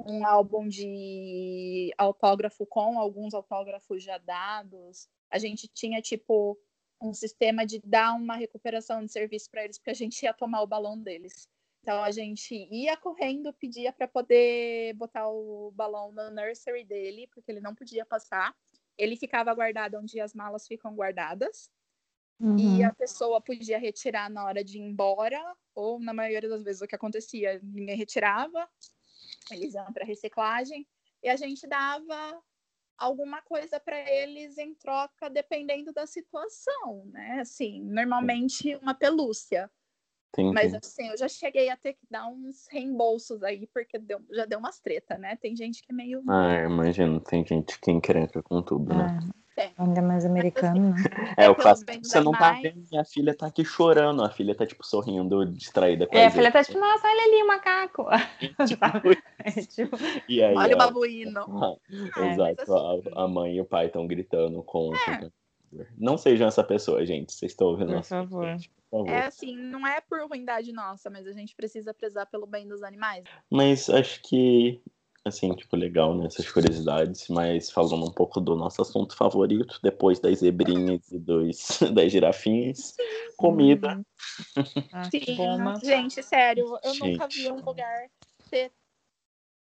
um 0.00 0.26
álbum 0.26 0.66
de 0.66 1.92
autógrafo 1.96 2.66
com 2.66 2.98
alguns 2.98 3.32
autógrafos 3.32 4.02
já 4.02 4.18
dados. 4.18 5.08
A 5.30 5.38
gente 5.38 5.68
tinha, 5.68 6.02
tipo, 6.02 6.58
um 7.00 7.14
sistema 7.14 7.64
de 7.64 7.80
dar 7.84 8.14
uma 8.14 8.34
recuperação 8.34 9.04
de 9.04 9.12
serviço 9.12 9.48
para 9.50 9.64
eles, 9.64 9.78
porque 9.78 9.90
a 9.90 9.94
gente 9.94 10.20
ia 10.24 10.34
tomar 10.34 10.62
o 10.62 10.66
balão 10.66 10.98
deles. 10.98 11.48
Então 11.80 12.02
a 12.02 12.10
gente 12.10 12.54
ia 12.70 12.96
correndo, 12.96 13.52
pedia 13.54 13.92
para 13.92 14.06
poder 14.06 14.94
botar 14.94 15.28
o 15.28 15.70
balão 15.74 16.12
na 16.12 16.30
nursery 16.30 16.84
dele, 16.84 17.28
porque 17.32 17.50
ele 17.50 17.60
não 17.60 17.74
podia 17.74 18.04
passar. 18.04 18.54
Ele 18.98 19.16
ficava 19.16 19.52
guardado 19.54 19.96
onde 19.96 20.20
as 20.20 20.34
malas 20.34 20.66
ficam 20.66 20.94
guardadas. 20.94 21.70
Uhum. 22.38 22.58
E 22.58 22.82
a 22.82 22.92
pessoa 22.92 23.40
podia 23.40 23.78
retirar 23.78 24.30
na 24.30 24.44
hora 24.44 24.62
de 24.64 24.78
ir 24.78 24.82
embora, 24.82 25.40
ou 25.74 25.98
na 25.98 26.12
maioria 26.12 26.48
das 26.48 26.62
vezes 26.62 26.80
o 26.80 26.86
que 26.86 26.94
acontecia, 26.94 27.60
ninguém 27.62 27.96
retirava, 27.96 28.68
eles 29.50 29.74
iam 29.74 29.92
para 29.92 30.06
reciclagem, 30.06 30.88
e 31.22 31.28
a 31.28 31.36
gente 31.36 31.66
dava 31.66 32.42
alguma 32.96 33.42
coisa 33.42 33.78
para 33.78 33.98
eles 34.10 34.56
em 34.56 34.74
troca, 34.74 35.28
dependendo 35.28 35.92
da 35.92 36.06
situação, 36.06 37.04
né? 37.06 37.40
Assim, 37.40 37.82
normalmente 37.82 38.74
uma 38.76 38.94
pelúcia. 38.94 39.70
Sim, 40.34 40.52
Mas 40.52 40.72
assim, 40.74 41.08
eu 41.08 41.16
já 41.16 41.28
cheguei 41.28 41.68
a 41.70 41.76
ter 41.76 41.94
que 41.94 42.06
dar 42.08 42.28
uns 42.28 42.68
reembolsos 42.70 43.42
aí, 43.42 43.66
porque 43.74 43.98
deu, 43.98 44.20
já 44.30 44.44
deu 44.44 44.60
umas 44.60 44.78
treta, 44.78 45.18
né? 45.18 45.36
Tem 45.36 45.56
gente 45.56 45.82
que 45.82 45.92
é 45.92 45.94
meio. 45.94 46.22
Ah, 46.28 46.62
imagino, 46.62 47.20
tem 47.20 47.44
gente 47.44 47.78
que 47.80 47.90
encrenca 47.90 48.40
com 48.42 48.62
tudo, 48.62 48.94
né? 48.94 49.18
É. 49.56 49.70
Ainda 49.76 50.00
mais 50.00 50.24
americano, 50.24 50.90
né? 50.90 50.96
É, 51.36 51.50
o 51.50 51.54
clássico 51.54 51.92
você 52.02 52.20
não 52.20 52.32
tá 52.32 52.52
vendo, 52.52 52.82
minha 52.90 53.04
filha 53.04 53.36
tá 53.36 53.46
aqui 53.46 53.62
chorando, 53.62 54.22
a 54.22 54.30
filha 54.30 54.54
tá, 54.54 54.64
tipo, 54.64 54.86
sorrindo, 54.86 55.44
distraída 55.44 56.06
com 56.06 56.16
É, 56.16 56.26
a 56.26 56.30
filha 56.30 56.50
tá 56.50 56.64
tipo, 56.64 56.78
nossa, 56.78 57.06
olha 57.06 57.22
ali 57.24 57.42
o 57.42 57.46
macaco. 57.46 58.06
é, 59.44 59.50
tipo... 59.66 59.96
e 60.26 60.42
aí, 60.42 60.54
olha 60.56 60.74
o 60.74 60.78
babuíno. 60.78 61.40
É, 62.16 62.32
Exato, 62.32 62.62
assim... 62.62 63.10
a, 63.14 63.28
mãe 63.28 63.56
e 63.56 63.60
o 63.60 63.64
pai 63.64 63.86
estão 63.86 64.06
gritando 64.06 64.62
com... 64.62 64.92
É. 64.94 65.30
Não 65.98 66.16
sejam 66.16 66.48
essa 66.48 66.64
pessoa, 66.64 67.04
gente, 67.04 67.32
vocês 67.32 67.52
estão 67.52 67.68
ouvindo. 67.68 67.92
Por 67.92 68.04
favor. 68.04 68.56
É 69.06 69.26
assim, 69.26 69.56
não 69.56 69.86
é 69.86 70.00
por 70.00 70.20
ruindade 70.28 70.72
nossa, 70.72 71.08
mas 71.08 71.26
a 71.26 71.32
gente 71.32 71.54
precisa 71.54 71.94
prezar 71.94 72.26
pelo 72.26 72.46
bem 72.46 72.66
dos 72.66 72.82
animais. 72.82 73.24
Mas 73.48 73.88
acho 73.88 74.20
que, 74.22 74.80
assim, 75.24 75.54
tipo, 75.54 75.76
legal, 75.76 76.16
né, 76.16 76.26
essas 76.26 76.50
curiosidades, 76.50 77.28
mas 77.28 77.70
falando 77.70 78.04
um 78.04 78.12
pouco 78.12 78.40
do 78.40 78.56
nosso 78.56 78.82
assunto 78.82 79.16
favorito, 79.16 79.78
depois 79.82 80.18
das 80.18 80.40
zebrinhas 80.40 81.12
e 81.12 81.18
dos, 81.18 81.78
das 81.94 82.10
girafinhas, 82.10 82.96
comida. 83.36 84.00
Ah, 84.92 85.08
Sim, 85.10 85.36
gente, 85.82 86.22
sério, 86.22 86.78
eu 86.82 86.92
gente. 86.92 87.12
nunca 87.12 87.28
vi 87.28 87.50
um 87.50 87.60
lugar 87.64 88.10
ter 88.50 88.72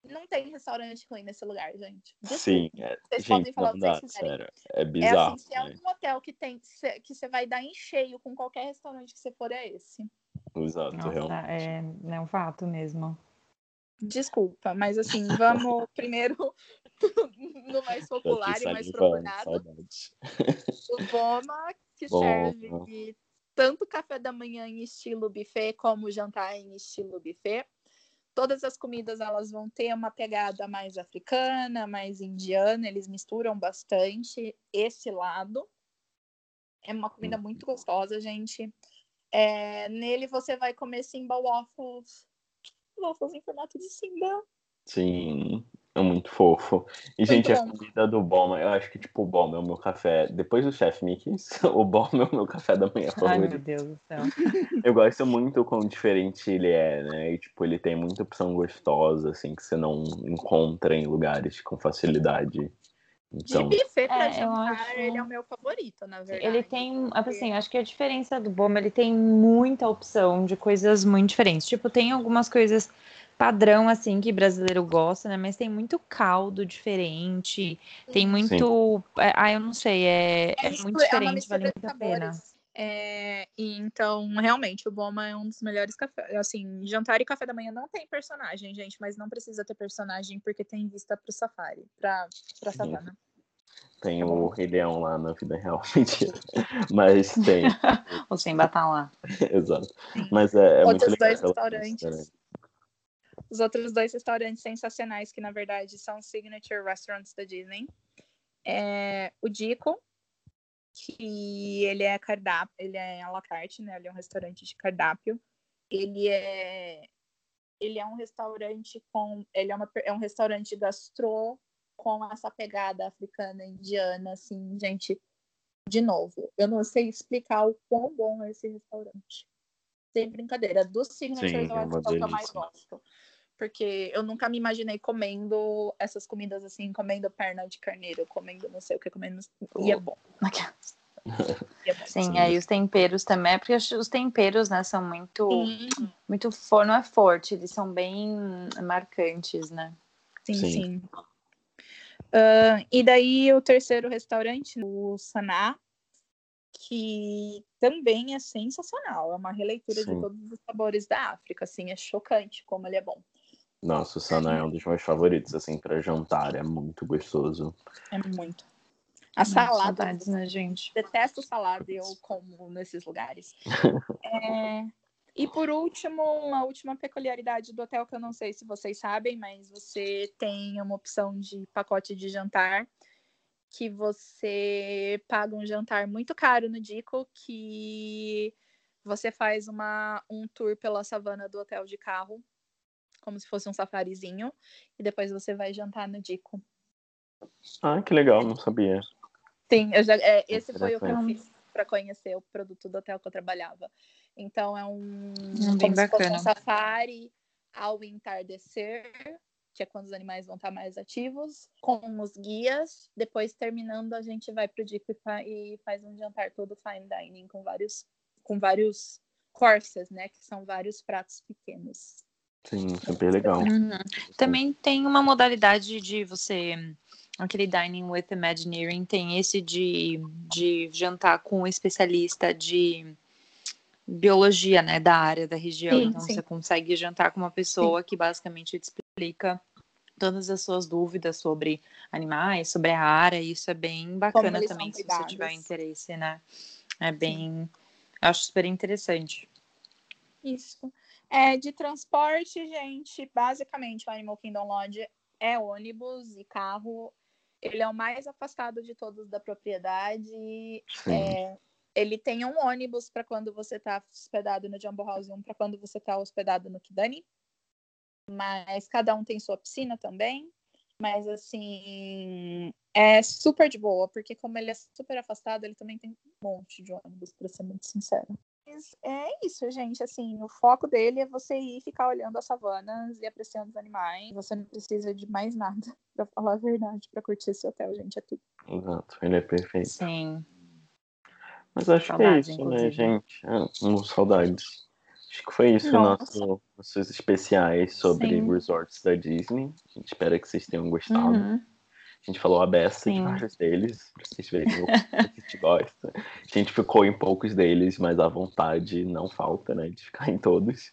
não 0.04 0.28
tem 0.28 0.50
restaurante 0.50 1.06
ruim 1.10 1.24
nesse 1.24 1.44
lugar, 1.46 1.72
gente. 1.78 2.16
Desculpa. 2.22 2.38
Sim, 2.38 2.70
é, 2.78 2.98
vocês 3.04 3.24
gente, 3.24 3.28
podem 3.28 3.54
falar 3.54 3.74
não 3.74 3.80
dá, 3.80 4.02
sério, 4.08 4.48
é 4.74 4.86
bizarro. 4.86 5.32
É 5.32 5.34
assim, 5.34 5.38
se 5.38 5.56
é 5.56 5.64
um 5.64 5.90
hotel 5.90 6.22
que 6.22 6.34
tem 6.34 6.60
que 7.04 7.14
você 7.14 7.28
vai 7.28 7.46
dar 7.46 7.62
em 7.62 7.74
cheio 7.74 8.20
com 8.20 8.36
qualquer 8.36 8.66
restaurante 8.66 9.14
que 9.14 9.20
você 9.20 9.32
for, 9.32 9.52
é 9.52 9.68
esse. 9.68 10.04
Exato, 10.56 10.96
Nossa, 10.96 11.10
realmente. 11.10 11.52
É, 11.52 12.16
é 12.16 12.22
um 12.22 12.28
fato 12.28 12.66
mesmo. 12.66 13.18
Desculpa, 14.00 14.74
mas 14.74 14.98
assim, 14.98 15.28
vamos 15.38 15.86
primeiro 15.96 16.36
no 17.68 17.84
mais 17.84 18.08
popular 18.08 18.62
e 18.62 18.66
mais 18.66 18.92
procurado. 18.92 19.52
O 20.90 21.04
Boma, 21.12 21.74
que 21.96 22.08
Bom, 22.08 22.20
serve 22.20 23.16
tanto 23.56 23.88
café 23.88 24.20
da 24.20 24.32
manhã 24.32 24.68
em 24.68 24.84
estilo 24.84 25.30
buffet 25.32 25.74
como 25.74 26.12
jantar 26.12 26.56
em 26.56 26.76
estilo 26.76 27.20
buffet 27.20 27.66
todas 28.38 28.64
as 28.64 28.78
comidas 28.78 29.20
elas 29.20 29.50
vão 29.50 29.68
ter 29.68 29.92
uma 29.96 30.12
pegada 30.12 30.68
mais 30.68 30.96
africana, 30.96 31.88
mais 31.88 32.22
indiana, 32.22 32.88
eles 32.88 33.08
misturam 33.08 33.58
bastante 33.58 34.56
esse 34.72 35.10
lado. 35.10 35.68
É 36.84 36.94
uma 36.94 37.10
comida 37.10 37.36
uhum. 37.38 37.42
muito 37.42 37.66
gostosa, 37.66 38.22
gente. 38.22 38.72
É, 39.32 39.90
nele 39.90 40.28
você 40.28 40.56
vai 40.56 40.72
comer 40.72 41.02
Simba 41.02 41.36
Waffles. 41.36 42.28
Waffles 42.96 43.34
em 43.34 43.42
formato 43.42 43.80
de 43.80 43.90
Simba. 43.90 44.44
Sim, 44.86 45.67
é 46.00 46.02
muito 46.02 46.30
fofo. 46.30 46.86
E, 47.18 47.22
muito 47.22 47.28
gente, 47.28 47.54
bom. 47.54 47.60
a 47.60 47.72
comida 47.72 48.08
do 48.08 48.22
Boma, 48.22 48.60
eu 48.60 48.70
acho 48.70 48.92
que, 48.92 49.00
tipo, 49.00 49.24
o 49.24 49.26
Boma 49.26 49.58
é 49.58 49.60
o 49.60 49.64
meu 49.64 49.78
café. 49.78 50.28
Depois 50.28 50.64
do 50.64 50.72
Chef 50.72 51.04
Mickey's, 51.04 51.50
o 51.64 51.84
Boma 51.84 52.24
é 52.24 52.24
o 52.24 52.36
meu 52.36 52.46
café 52.46 52.76
da 52.76 52.90
manhã 52.94 53.12
favorito. 53.12 53.42
Ai, 53.44 53.50
meu 53.50 53.60
Deus 53.60 53.84
do 53.84 54.00
céu. 54.08 54.20
Eu 54.84 54.94
gosto 54.94 55.26
muito 55.26 55.66
quão 55.66 55.80
diferente 55.80 56.52
ele 56.52 56.70
é, 56.70 57.04
né? 57.04 57.34
E, 57.34 57.38
tipo, 57.40 57.66
ele 57.66 57.80
tem 57.80 57.96
muita 57.96 58.24
opção 58.24 58.54
gostosa, 58.54 59.32
assim, 59.32 59.56
que 59.56 59.64
você 59.64 59.76
não 59.76 60.04
encontra 60.26 60.96
em 60.96 61.06
lugares 61.06 61.62
com 61.62 61.78
facilidade. 61.78 62.72
Então... 63.34 63.68
De 63.68 63.78
buffet 63.78 64.08
pra 64.08 64.28
é, 64.28 64.32
jantar, 64.32 64.72
acho... 64.72 65.00
ele 65.00 65.18
é 65.18 65.22
o 65.22 65.28
meu 65.28 65.44
favorito, 65.44 66.08
na 66.08 66.22
verdade. 66.22 66.46
Ele 66.46 66.64
tem, 66.64 67.10
assim, 67.12 67.54
acho 67.54 67.70
que 67.70 67.78
a 67.78 67.84
diferença 67.84 68.40
do 68.40 68.50
Boma, 68.50 68.80
ele 68.80 68.90
tem 68.90 69.14
muita 69.14 69.88
opção 69.88 70.46
de 70.46 70.56
coisas 70.56 71.04
muito 71.04 71.30
diferentes. 71.30 71.68
Tipo, 71.68 71.90
tem 71.90 72.12
algumas 72.12 72.48
coisas 72.48 72.90
padrão, 73.38 73.88
assim, 73.88 74.20
que 74.20 74.32
brasileiro 74.32 74.84
gosta, 74.84 75.30
né? 75.30 75.38
Mas 75.38 75.56
tem 75.56 75.70
muito 75.70 76.00
caldo 76.00 76.66
diferente, 76.66 77.80
tem 78.12 78.28
muito. 78.28 79.04
É, 79.18 79.32
ah, 79.36 79.52
eu 79.52 79.60
não 79.60 79.74
sei, 79.74 80.06
é, 80.06 80.52
é, 80.52 80.68
é 80.68 80.70
muito 80.82 80.98
diferente, 80.98 81.48
vale 81.48 81.66
muito 81.66 81.86
a 81.86 81.94
pena. 81.94 82.32
É, 82.80 83.48
então, 83.58 84.28
realmente, 84.36 84.88
o 84.88 84.92
Boma 84.92 85.28
é 85.28 85.36
um 85.36 85.48
dos 85.48 85.62
melhores 85.64 85.96
cafés. 85.96 86.36
Assim, 86.36 86.86
jantar 86.86 87.20
e 87.20 87.26
café 87.26 87.44
da 87.46 87.54
manhã 87.54 87.72
não 87.72 87.88
tem 87.88 88.06
personagem, 88.08 88.74
gente, 88.76 88.98
mas 89.02 89.18
não 89.18 89.28
precisa 89.28 89.66
ter 89.66 89.74
personagem 89.74 90.40
porque 90.40 90.64
tem 90.64 90.88
vista 90.88 91.18
pro 91.18 91.32
safari, 91.32 91.88
pra, 92.00 92.28
pra 92.60 92.72
savana. 92.72 93.18
Tem 94.00 94.24
o 94.24 94.48
Rei 94.48 94.68
Leão 94.68 95.00
lá 95.00 95.18
na 95.18 95.34
vida 95.34 95.58
real, 95.58 95.82
mentira. 95.96 96.40
Mas 96.94 97.34
tem. 97.34 97.66
o 98.30 98.38
Simba 98.38 98.68
tá 98.68 98.88
lá. 98.88 99.12
Exato. 99.52 99.88
Mas 100.32 100.54
é, 100.54 100.82
é 100.82 100.86
Outros 100.86 101.10
muito 101.10 101.20
legal. 101.20 101.30
dois 101.30 101.42
restaurantes. 101.42 102.32
Os 103.50 103.60
outros 103.60 103.94
dois 103.94 104.14
restaurantes 104.14 104.62
sensacionais, 104.62 105.32
que 105.32 105.42
na 105.42 105.52
verdade 105.52 105.98
são 105.98 106.22
signature 106.22 106.84
restaurants 106.84 107.34
da 107.34 107.44
Disney. 107.44 107.88
É 108.66 109.32
o 109.42 109.48
Dico, 109.48 110.02
que 110.94 111.86
ele 111.86 112.04
é 112.04 112.18
cardápio, 112.18 112.74
ele 112.78 112.98
é 112.98 113.22
à 113.22 113.30
la 113.30 113.42
carte, 113.42 113.82
né? 113.82 113.96
Ele 113.98 114.08
é 114.08 114.12
um 114.12 114.16
restaurante 114.16 114.66
de 114.66 114.76
cardápio. 114.76 115.40
Ele 115.90 116.28
é 116.28 117.08
ele 117.80 118.00
é 118.00 118.06
um 118.06 118.16
restaurante 118.16 119.04
com 119.12 119.46
ele 119.54 119.72
é, 119.72 119.76
uma, 119.76 119.90
é 120.04 120.12
um 120.12 120.18
restaurante 120.18 120.76
gastro 120.76 121.60
com 121.96 122.26
essa 122.32 122.50
pegada 122.50 123.08
africana 123.08 123.64
indiana 123.64 124.34
assim 124.34 124.78
gente 124.80 125.20
de 125.88 126.02
novo 126.02 126.52
eu 126.58 126.68
não 126.68 126.84
sei 126.84 127.08
explicar 127.08 127.68
o 127.68 127.80
quão 127.88 128.16
bom 128.16 128.44
é 128.44 128.50
esse 128.50 128.68
restaurante 128.68 129.48
sem 130.12 130.30
brincadeira 130.30 130.84
dos 130.84 131.10
signatures 131.10 131.52
Sim, 131.52 131.70
eu 131.70 131.78
acho 131.78 131.90
que 131.90 131.96
é 131.96 132.00
o 132.00 132.18
que 132.18 132.24
eu 132.24 132.28
mais 132.28 132.50
gosto 132.50 133.02
porque 133.58 134.12
eu 134.14 134.24
nunca 134.24 134.48
me 134.48 134.58
imaginei 134.58 135.00
comendo 135.00 135.94
essas 135.98 136.26
comidas 136.26 136.64
assim 136.64 136.94
comendo 136.94 137.30
perna 137.30 137.68
de 137.68 137.80
carneiro 137.80 138.26
comendo 138.28 138.70
não 138.70 138.82
sei 138.82 138.98
o 138.98 139.00
que 139.00 139.10
comendo 139.10 139.40
e 139.80 139.92
é 139.92 139.98
bom 140.00 140.18
Sim, 142.06 142.38
aí 142.38 142.58
os 142.58 142.66
temperos 142.66 143.24
também, 143.24 143.58
porque 143.58 143.76
os 143.76 144.08
temperos, 144.08 144.70
né, 144.70 144.84
são 144.84 145.04
muito, 145.04 145.50
sim. 145.50 146.12
muito 146.28 146.52
for, 146.52 146.86
não 146.86 146.96
é 146.96 147.04
forte, 147.04 147.54
eles 147.54 147.72
são 147.72 147.92
bem 147.92 148.36
marcantes, 148.84 149.70
né? 149.70 149.94
Sim, 150.44 150.54
sim. 150.54 150.72
sim. 150.72 151.02
Uh, 152.28 152.86
e 152.92 153.04
daí 153.04 153.54
o 153.54 153.62
terceiro 153.62 154.10
restaurante, 154.10 154.82
o 154.84 155.18
Saná, 155.18 155.78
que 156.74 157.64
também 157.80 158.36
é 158.36 158.40
sensacional, 158.40 159.34
é 159.34 159.36
uma 159.36 159.52
releitura 159.52 160.02
sim. 160.02 160.16
de 160.16 160.22
todos 160.22 160.52
os 160.52 160.60
sabores 160.66 161.08
da 161.08 161.32
África, 161.32 161.64
assim, 161.64 161.92
é 161.92 161.96
chocante 161.96 162.64
como 162.66 162.88
ele 162.88 162.98
é 162.98 163.02
bom. 163.02 163.22
Nossa, 163.82 164.18
o 164.18 164.22
Saná 164.22 164.58
é 164.58 164.64
um 164.64 164.70
dos 164.70 164.84
meus 164.84 165.02
favoritos, 165.02 165.54
assim, 165.54 165.78
para 165.78 166.02
jantar, 166.02 166.56
é 166.56 166.64
muito 166.64 167.06
gostoso. 167.06 167.76
É 168.12 168.18
muito. 168.18 168.66
A 169.36 169.46
salada. 169.46 169.84
Saudades, 169.84 170.28
né, 170.28 170.48
gente? 170.48 170.92
Detesto 170.96 171.44
salada 171.44 171.86
e 171.92 171.96
eu 171.96 172.04
como 172.22 172.70
nesses 172.72 173.06
lugares. 173.06 173.54
é... 174.26 174.84
E 175.36 175.48
por 175.48 175.70
último, 175.70 176.24
uma 176.24 176.64
última 176.64 176.96
peculiaridade 176.96 177.72
do 177.72 177.84
hotel 177.84 178.08
que 178.08 178.16
eu 178.16 178.20
não 178.20 178.34
sei 178.34 178.52
se 178.52 178.66
vocês 178.66 178.98
sabem, 178.98 179.38
mas 179.38 179.70
você 179.70 180.34
tem 180.40 180.82
uma 180.82 180.96
opção 180.96 181.40
de 181.40 181.68
pacote 181.72 182.16
de 182.16 182.28
jantar 182.28 182.88
que 183.70 183.90
você 183.90 185.22
paga 185.28 185.56
um 185.56 185.66
jantar 185.66 186.08
muito 186.08 186.34
caro 186.34 186.70
no 186.70 186.80
Dico, 186.80 187.30
que 187.34 188.54
você 189.04 189.32
faz 189.32 189.68
uma, 189.68 190.24
um 190.28 190.48
tour 190.48 190.76
pela 190.76 191.04
savana 191.04 191.48
do 191.48 191.60
hotel 191.60 191.86
de 191.86 191.98
carro, 191.98 192.44
como 193.28 193.38
se 193.38 193.46
fosse 193.46 193.68
um 193.68 193.74
safarizinho, 193.74 194.54
e 194.98 195.04
depois 195.04 195.34
você 195.34 195.54
vai 195.54 195.74
jantar 195.74 196.08
no 196.08 196.22
Dico. 196.22 196.62
Ah, 197.84 198.02
que 198.02 198.14
legal, 198.14 198.42
não 198.42 198.56
sabia. 198.56 199.02
Sim, 199.70 199.92
já, 200.02 200.16
é, 200.16 200.46
esse 200.48 200.72
foi 200.72 200.96
o 200.96 201.00
que 201.02 201.12
eu 201.12 201.26
fiz 201.26 201.52
para 201.74 201.84
conhecer 201.84 202.38
o 202.38 202.42
produto 202.42 202.88
do 202.88 203.00
hotel 203.00 203.20
que 203.20 203.28
eu 203.28 203.32
trabalhava. 203.32 203.92
Então 204.38 204.78
é 204.78 204.86
um, 204.86 205.34
hum, 205.38 205.78
bem 205.78 205.94
bacana. 205.94 206.38
um 206.38 206.40
safari 206.40 207.30
ao 207.74 208.02
entardecer, 208.02 209.12
que 209.74 209.84
é 209.84 209.86
quando 209.86 210.06
os 210.06 210.14
animais 210.14 210.46
vão 210.46 210.56
estar 210.56 210.72
mais 210.72 210.98
ativos, 210.98 211.70
com 211.82 212.22
os 212.22 212.32
guias. 212.32 213.10
Depois, 213.14 213.52
terminando, 213.52 214.14
a 214.14 214.22
gente 214.22 214.54
vai 214.54 214.70
para 214.70 214.84
o 214.84 214.86
Dico 214.86 215.12
e, 215.44 215.74
e 215.74 215.78
faz 215.80 216.02
um 216.02 216.16
jantar 216.16 216.50
todo 216.52 216.78
fine 216.78 217.10
dining 217.10 217.48
com 217.50 217.62
vários, 217.62 218.06
com 218.42 218.58
vários 218.58 219.20
courses, 219.52 220.10
né? 220.10 220.30
Que 220.30 220.38
são 220.38 220.64
vários 220.64 221.02
pratos 221.02 221.44
pequenos. 221.46 222.26
Sim, 222.70 222.88
super 223.06 223.32
legal. 223.32 223.60
Uhum. 223.60 223.92
Também 224.36 224.74
tem 224.74 225.06
uma 225.06 225.24
modalidade 225.24 226.02
de 226.02 226.24
você 226.26 226.76
aquele 227.38 227.68
Dining 227.68 228.06
with 228.06 228.26
Imagineering 228.32 229.06
tem 229.06 229.38
esse 229.38 229.62
de, 229.62 230.20
de 230.52 230.90
jantar 230.92 231.40
com 231.40 231.62
um 231.62 231.68
especialista 231.68 232.54
de 232.54 233.06
biologia, 234.08 234.82
né, 234.82 235.00
da 235.00 235.16
área 235.16 235.48
da 235.48 235.56
região. 235.56 236.00
Sim, 236.00 236.06
então 236.08 236.22
sim. 236.22 236.34
você 236.34 236.42
consegue 236.42 236.96
jantar 236.96 237.32
com 237.32 237.40
uma 237.40 237.52
pessoa 237.52 238.02
sim. 238.02 238.08
que 238.08 238.18
basicamente 238.18 238.80
te 238.80 238.90
explica 238.90 239.62
todas 240.18 240.50
as 240.50 240.62
suas 240.62 240.88
dúvidas 240.88 241.38
sobre 241.38 241.80
animais, 242.12 242.70
sobre 242.70 242.92
a 242.92 243.02
área. 243.02 243.40
E 243.40 243.52
isso 243.52 243.70
é 243.70 243.74
bem 243.74 244.18
bacana 244.18 244.60
também, 244.66 244.92
se 244.92 245.04
você 245.04 245.26
tiver 245.26 245.52
interesse, 245.52 246.18
né? 246.18 246.42
É 247.00 247.12
bem, 247.12 247.70
acho 248.22 248.46
super 248.46 248.66
interessante. 248.66 249.48
Isso. 250.44 250.92
É, 251.30 251.58
de 251.58 251.72
transporte, 251.72 252.54
gente, 252.68 253.30
basicamente 253.34 254.06
o 254.08 254.12
Animal 254.12 254.38
Kingdom 254.38 254.68
Lodge 254.68 255.06
é 255.40 255.60
ônibus 255.60 256.36
e 256.36 256.46
carro 256.46 257.14
ele 257.62 257.82
é 257.82 257.88
o 257.88 257.94
mais 257.94 258.28
afastado 258.28 258.82
de 258.82 258.96
todos 258.96 259.30
da 259.30 259.40
propriedade. 259.40 260.84
É, 261.08 261.58
ele 261.96 262.18
tem 262.18 262.46
um 262.46 262.58
ônibus 262.60 263.10
para 263.10 263.24
quando 263.24 263.54
você 263.54 263.78
está 263.78 264.04
hospedado 264.12 264.70
no 264.70 264.80
Jumbo 264.80 265.04
House 265.04 265.28
e 265.28 265.32
um 265.32 265.42
para 265.42 265.56
quando 265.56 265.80
você 265.80 265.98
está 265.98 266.18
hospedado 266.18 266.70
no 266.70 266.80
Kidani. 266.80 267.26
Mas 268.30 268.88
cada 268.88 269.16
um 269.16 269.24
tem 269.24 269.40
sua 269.40 269.58
piscina 269.58 269.98
também. 269.98 270.52
Mas 271.00 271.28
assim, 271.28 272.74
é 272.94 273.22
super 273.22 273.70
de 273.70 273.78
boa, 273.78 274.08
porque 274.08 274.36
como 274.36 274.58
ele 274.58 274.72
é 274.72 274.74
super 274.96 275.18
afastado, 275.18 275.64
ele 275.64 275.76
também 275.76 275.98
tem 275.98 276.12
um 276.12 276.16
monte 276.42 276.82
de 276.82 276.92
ônibus, 276.92 277.34
para 277.34 277.48
ser 277.48 277.64
muito 277.64 277.86
sincero. 277.86 278.28
Mas 278.78 278.96
é 279.04 279.28
isso, 279.44 279.70
gente. 279.72 280.04
Assim, 280.04 280.38
o 280.44 280.48
foco 280.48 280.88
dele 280.88 281.22
é 281.22 281.26
você 281.26 281.58
ir 281.58 281.82
ficar 281.82 282.10
olhando 282.10 282.38
as 282.38 282.46
savanas 282.46 283.20
e 283.20 283.26
apreciando 283.26 283.70
os 283.70 283.76
animais. 283.76 284.32
Você 284.34 284.56
não 284.56 284.66
precisa 284.66 285.16
de 285.16 285.28
mais 285.28 285.56
nada, 285.56 285.76
pra 286.16 286.28
falar 286.28 286.54
a 286.54 286.58
verdade, 286.58 287.10
pra 287.12 287.24
curtir 287.24 287.50
esse 287.50 287.68
hotel, 287.68 287.96
gente. 287.96 288.20
É 288.20 288.22
tudo. 288.22 288.42
Exato, 288.68 289.18
ele 289.24 289.36
é 289.38 289.42
perfeito. 289.42 289.90
Sim. 289.90 290.46
Mas 291.74 291.90
acho 291.90 292.06
saudades, 292.06 292.46
que 292.46 292.52
é 292.52 292.56
isso, 292.56 292.70
né, 292.70 292.76
inclusive. 292.76 293.08
né, 293.08 293.14
gente? 293.14 293.48
É, 293.48 294.06
saudades. 294.06 294.88
Acho 295.32 295.44
que 295.44 295.52
foi 295.52 295.72
isso, 295.72 295.92
nosso, 295.94 296.62
nossos 296.78 297.10
especiais 297.10 297.96
sobre 297.96 298.30
Sim. 298.30 298.52
resorts 298.52 299.02
da 299.02 299.16
Disney. 299.16 299.74
A 299.90 300.00
gente 300.00 300.08
espera 300.08 300.40
que 300.40 300.48
vocês 300.48 300.68
tenham 300.68 300.90
gostado. 300.90 301.30
Uhum. 301.30 301.62
A 302.28 302.32
gente 302.32 302.42
falou 302.42 302.62
a 302.62 302.68
beça 302.68 303.10
de 303.10 303.22
vários 303.22 303.56
deles, 303.56 304.12
pra 304.14 304.26
vocês 304.26 304.50
verem 304.50 304.84
o 304.84 304.86
que 304.86 305.16
a 305.16 305.22
gente 305.22 305.58
gosta. 305.60 306.12
A 306.14 306.60
gente 306.60 306.74
ficou 306.74 307.06
em 307.06 307.18
poucos 307.18 307.56
deles, 307.56 307.98
mas 307.98 308.20
a 308.20 308.28
vontade 308.28 309.06
não 309.06 309.30
falta, 309.30 309.74
né? 309.74 309.88
De 309.88 310.04
ficar 310.04 310.30
em 310.30 310.38
todos. 310.38 310.92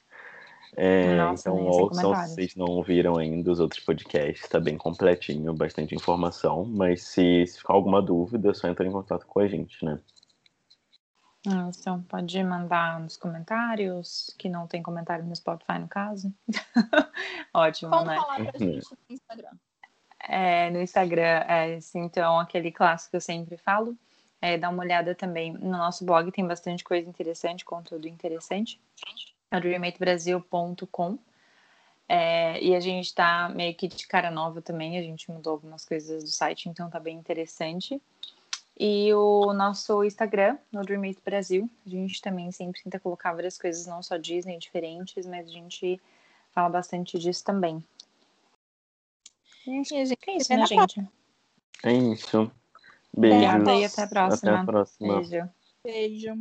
É, 0.76 1.16
Nossa, 1.16 1.50
então, 1.50 1.66
ouçam 1.66 2.14
se 2.14 2.34
vocês 2.34 2.54
não 2.54 2.66
ouviram 2.66 3.18
ainda 3.18 3.50
os 3.50 3.58
outros 3.58 3.82
podcasts, 3.84 4.48
tá 4.48 4.60
bem 4.60 4.76
completinho, 4.76 5.52
bastante 5.52 5.92
informação. 5.92 6.64
Mas 6.64 7.02
se, 7.02 7.44
se 7.48 7.58
ficar 7.58 7.74
alguma 7.74 8.00
dúvida, 8.00 8.50
é 8.50 8.54
só 8.54 8.68
entrar 8.68 8.86
em 8.86 8.92
contato 8.92 9.26
com 9.26 9.40
a 9.40 9.48
gente, 9.48 9.84
né? 9.84 9.98
Ah, 11.48 11.68
então, 11.76 12.00
pode 12.02 12.42
mandar 12.44 13.00
nos 13.00 13.16
comentários, 13.16 14.32
que 14.38 14.48
não 14.48 14.68
tem 14.68 14.80
comentário 14.82 15.24
no 15.24 15.34
Spotify, 15.34 15.80
no 15.80 15.88
caso. 15.88 16.32
Ótimo, 17.52 17.90
Como 17.90 18.04
né? 18.04 18.14
falar 18.14 18.36
pra 18.36 18.58
gente 18.58 18.86
no 19.08 19.14
Instagram 19.14 19.50
é, 20.20 20.70
no 20.70 20.80
Instagram. 20.80 21.44
É, 21.48 21.78
então, 21.94 22.38
aquele 22.38 22.70
clássico 22.70 23.10
que 23.10 23.16
eu 23.16 23.20
sempre 23.20 23.56
falo. 23.56 23.96
É, 24.40 24.58
dá 24.58 24.68
uma 24.68 24.82
olhada 24.82 25.14
também 25.14 25.52
no 25.54 25.70
nosso 25.70 26.04
blog, 26.04 26.30
tem 26.30 26.46
bastante 26.46 26.84
coisa 26.84 27.08
interessante, 27.08 27.64
conteúdo 27.64 28.06
interessante. 28.06 28.78
É 29.50 29.58
dreamatebrasil.com. 29.58 31.18
É, 32.06 32.62
e 32.62 32.74
a 32.74 32.80
gente 32.80 33.06
está 33.06 33.48
meio 33.48 33.74
que 33.74 33.88
de 33.88 34.06
cara 34.06 34.30
nova 34.30 34.60
também, 34.60 34.98
a 34.98 35.02
gente 35.02 35.30
mudou 35.30 35.54
algumas 35.54 35.84
coisas 35.86 36.22
do 36.22 36.28
site, 36.28 36.68
então 36.68 36.90
tá 36.90 37.00
bem 37.00 37.16
interessante. 37.16 38.00
E 38.78 39.14
o 39.14 39.52
nosso 39.52 40.02
Instagram, 40.04 40.58
no 40.70 40.82
Dreamate 40.82 41.20
Brasil, 41.24 41.70
a 41.86 41.88
gente 41.88 42.20
também 42.20 42.50
sempre 42.50 42.82
tenta 42.82 42.98
colocar 42.98 43.32
várias 43.32 43.56
coisas, 43.56 43.86
não 43.86 44.02
só 44.02 44.16
Disney, 44.16 44.58
diferentes, 44.58 45.26
mas 45.26 45.46
a 45.46 45.52
gente 45.52 46.00
fala 46.52 46.68
bastante 46.68 47.18
disso 47.18 47.44
também. 47.44 47.82
Gente, 49.64 49.94
é 49.94 50.02
isso, 50.02 50.54
né, 50.54 50.66
gente? 50.66 51.08
É 51.82 51.92
isso. 51.92 52.50
Beijo. 53.16 53.36
Obrigada 53.36 53.74
e 53.74 53.84
até 53.84 54.02
a 54.02 54.06
próxima. 54.06 54.52
Até 54.52 54.60
a 54.60 54.64
próxima. 54.64 55.20
Beijo. 55.20 55.50
Beijo. 55.82 56.34